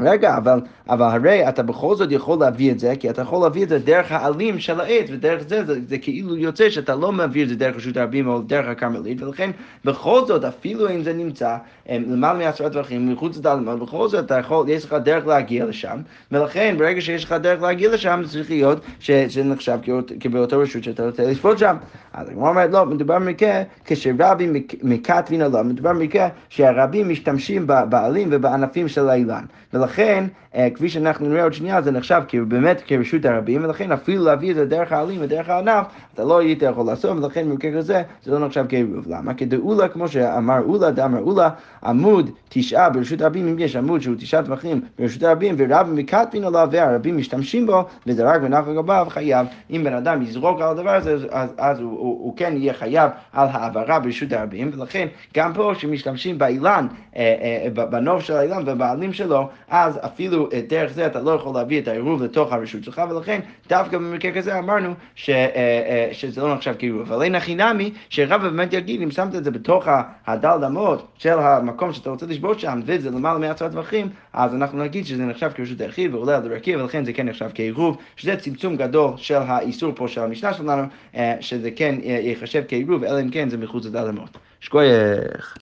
רגע, 0.00 0.36
אבל, 0.36 0.60
אבל 0.88 1.04
הרי 1.06 1.48
אתה 1.48 1.62
בכל 1.62 1.96
זאת 1.96 2.12
יכול 2.12 2.38
להביא 2.40 2.72
את 2.72 2.78
זה, 2.78 2.94
כי 3.00 3.10
אתה 3.10 3.22
יכול 3.22 3.42
להביא 3.42 3.62
את 3.64 3.68
זה 3.68 3.78
דרך 3.78 4.12
העלים 4.12 4.58
של 4.58 4.80
העץ, 4.80 5.06
ודרך 5.12 5.42
זה, 5.48 5.64
זה, 5.64 5.80
זה 5.88 5.98
כאילו 5.98 6.36
יוצא 6.36 6.70
שאתה 6.70 6.94
לא 6.94 7.12
מביא 7.12 7.42
את 7.44 7.48
זה 7.48 7.56
דרך 7.56 7.76
רשות 7.76 7.96
הרבים 7.96 8.28
או 8.28 8.40
דרך 8.40 8.66
הכרמלית, 8.66 9.22
ולכן 9.22 9.50
בכל 9.84 10.26
זאת, 10.26 10.44
אפילו 10.44 10.90
אם 10.90 11.02
זה 11.02 11.12
נמצא 11.12 11.56
למעלה 11.88 12.38
מעשרה 12.38 12.70
טווחים, 12.70 13.12
מחוץ 13.12 13.36
לדלמות, 13.36 13.78
בכל 13.78 14.08
זאת 14.08 14.24
אתה 14.24 14.38
יכול, 14.38 14.68
יש 14.68 14.84
לך 14.84 14.92
דרך 14.92 15.26
להגיע 15.26 15.64
לשם, 15.66 15.98
ולכן 16.32 16.74
ברגע 16.78 17.00
שיש 17.00 17.24
לך 17.24 17.32
דרך 17.32 17.62
להגיע 17.62 17.90
לשם, 17.94 18.20
זה 18.24 18.32
צריך 18.32 18.50
להיות 18.50 18.78
ש, 19.00 19.10
שנחשב 19.10 19.78
כאות- 19.82 20.12
כבאותו 20.20 20.58
רשות 20.58 20.84
שאתה 20.84 21.06
רוצה 21.06 21.30
לשפוט 21.30 21.58
שם. 21.58 21.76
אז 22.12 22.28
הגמרא 22.28 22.48
אומרת, 22.48 22.70
לא, 22.70 22.86
מדובר 22.86 23.18
במקרה 23.18 23.62
כשרבים 23.84 24.52
מק- 24.52 24.74
מקטבין 24.82 25.42
עליו, 25.42 25.64
מדובר 25.64 25.92
במקרה 25.92 26.28
שהרבים 26.48 27.08
משתמשים 27.08 27.66
בעלים 27.88 28.28
ובענפים 28.30 28.88
של 28.88 29.08
האילן. 29.08 29.44
ולכן, 29.74 30.24
כפי 30.74 30.88
שאנחנו 30.88 31.28
נראה 31.28 31.42
עוד 31.42 31.52
שנייה, 31.52 31.82
זה 31.82 31.90
נחשב 31.90 32.22
באמת 32.48 32.82
כרשות 32.86 33.24
הרבים, 33.24 33.64
ולכן 33.64 33.92
אפילו 33.92 34.24
להביא 34.24 34.50
את 34.50 34.56
זה 34.56 34.64
דרך 34.64 34.92
העלים 34.92 35.20
ודרך 35.22 35.48
הענף, 35.48 35.86
אתה 36.14 36.24
לא 36.24 36.38
היית 36.38 36.62
יכול 36.62 36.86
לעשות, 36.86 37.16
ולכן 37.18 37.48
במקרה 37.48 37.72
כזה 37.72 38.02
זה 38.22 38.32
לא 38.32 38.46
נחשב 38.46 38.64
כעירוב. 38.68 39.04
למה? 39.06 39.34
כדאולה, 39.34 39.88
כמו 39.88 40.08
שאמר 40.08 40.60
אולה, 40.66 40.90
דאמר 40.90 41.20
אולה, 41.20 41.48
עמוד 41.84 42.30
תשעה 42.48 42.90
ברשות 42.90 43.20
הרבים, 43.20 43.48
אם 43.48 43.58
יש 43.58 43.76
עמוד 43.76 44.02
שהוא 44.02 44.14
תשעה 44.18 44.42
טווחים 44.42 44.80
ברשות 44.98 45.22
הרבים, 45.22 45.54
ורבים 45.58 45.96
מקטבין 45.96 46.44
עליו 46.44 46.68
והרבים 46.70 47.16
משתמשים 47.16 47.66
בו, 47.66 47.84
וזה 48.06 48.24
רק 48.24 48.40
בנחל 48.40 48.74
גביו, 48.74 49.06
חייב. 49.10 49.46
אם 49.70 49.84
בן 49.84 49.92
אדם 49.92 50.22
יזרוק 50.22 50.60
על 50.60 50.68
הדבר 50.68 50.94
הזה, 50.94 51.12
אז, 51.12 51.26
אז, 51.30 51.50
אז 51.58 51.80
הוא, 51.80 51.90
הוא, 51.90 52.24
הוא 52.24 52.36
כן 52.36 52.54
יהיה 52.56 52.74
חייב 52.74 53.10
על 53.32 53.48
העברה 53.52 54.00
ברשות 54.00 54.32
הרבים, 54.32 54.70
ולכן 54.74 55.08
גם 55.34 55.52
פה 55.52 55.72
כשמשתמשים 55.74 56.38
באילן, 56.38 56.86
אה, 57.16 57.34
אה, 57.76 57.84
בנוף 57.84 58.22
של 58.22 58.36
האילן 58.36 58.62
ובעלים 58.66 59.12
שלו, 59.12 59.48
אז 59.68 59.98
אפילו 60.04 60.43
אה, 60.52 60.60
דרך 60.68 60.92
זה 60.92 61.06
אתה 61.06 61.20
לא 61.20 61.30
יכול 61.30 61.54
להביא 61.54 61.80
את 61.80 61.88
העירוב 61.88 62.22
לתוך 62.22 62.52
הרשות 62.52 62.84
שלך, 62.84 63.02
ולכן 63.10 63.40
דווקא 63.68 63.98
במקרה 63.98 64.32
כזה 64.32 64.58
אמרנו 64.58 64.94
ש, 65.14 65.30
אה, 65.30 65.34
אה, 65.54 66.08
שזה 66.12 66.40
לא 66.40 66.54
נחשב 66.54 66.74
כעירוב. 66.78 67.12
אבל 67.12 67.22
אין 67.22 67.34
הכי 67.34 67.54
נמי, 67.54 67.92
שרב 68.08 68.42
באמת 68.42 68.72
יגיד, 68.72 69.02
אם 69.02 69.10
שמת 69.10 69.34
את 69.34 69.44
זה 69.44 69.50
בתוך 69.50 69.88
הדל 70.26 70.56
דמות 70.60 71.08
של 71.18 71.38
המקום 71.38 71.92
שאתה 71.92 72.10
רוצה 72.10 72.26
לשבות 72.26 72.60
שם, 72.60 72.80
וזה 72.86 73.10
למעלה 73.10 73.38
מעשרה 73.38 73.70
טווחים, 73.70 74.08
אז 74.32 74.54
אנחנו 74.54 74.78
נגיד 74.78 75.06
שזה 75.06 75.24
נחשב 75.24 75.50
כרשות 75.54 75.80
היחיד 75.80 76.14
ועולה 76.14 76.36
על 76.36 76.42
דרכי, 76.48 76.76
ולכן 76.76 77.04
זה 77.04 77.12
כן 77.12 77.28
נחשב 77.28 77.50
כעירוב, 77.54 77.98
שזה 78.16 78.36
צמצום 78.36 78.76
גדול 78.76 79.12
של 79.16 79.34
האיסור 79.34 79.92
פה 79.94 80.08
של 80.08 80.20
המשנה 80.20 80.54
שלנו, 80.54 80.82
שזה 81.40 81.70
כן 81.70 81.94
ייחשב 82.02 82.62
כעירוב, 82.68 83.04
אלא 83.04 83.20
אם 83.20 83.30
כן 83.30 83.48
זה 83.48 83.56
מחוץ 83.56 83.86
לדל 83.86 84.06
דמות. 84.06 84.38
שכוייך. 84.64 85.52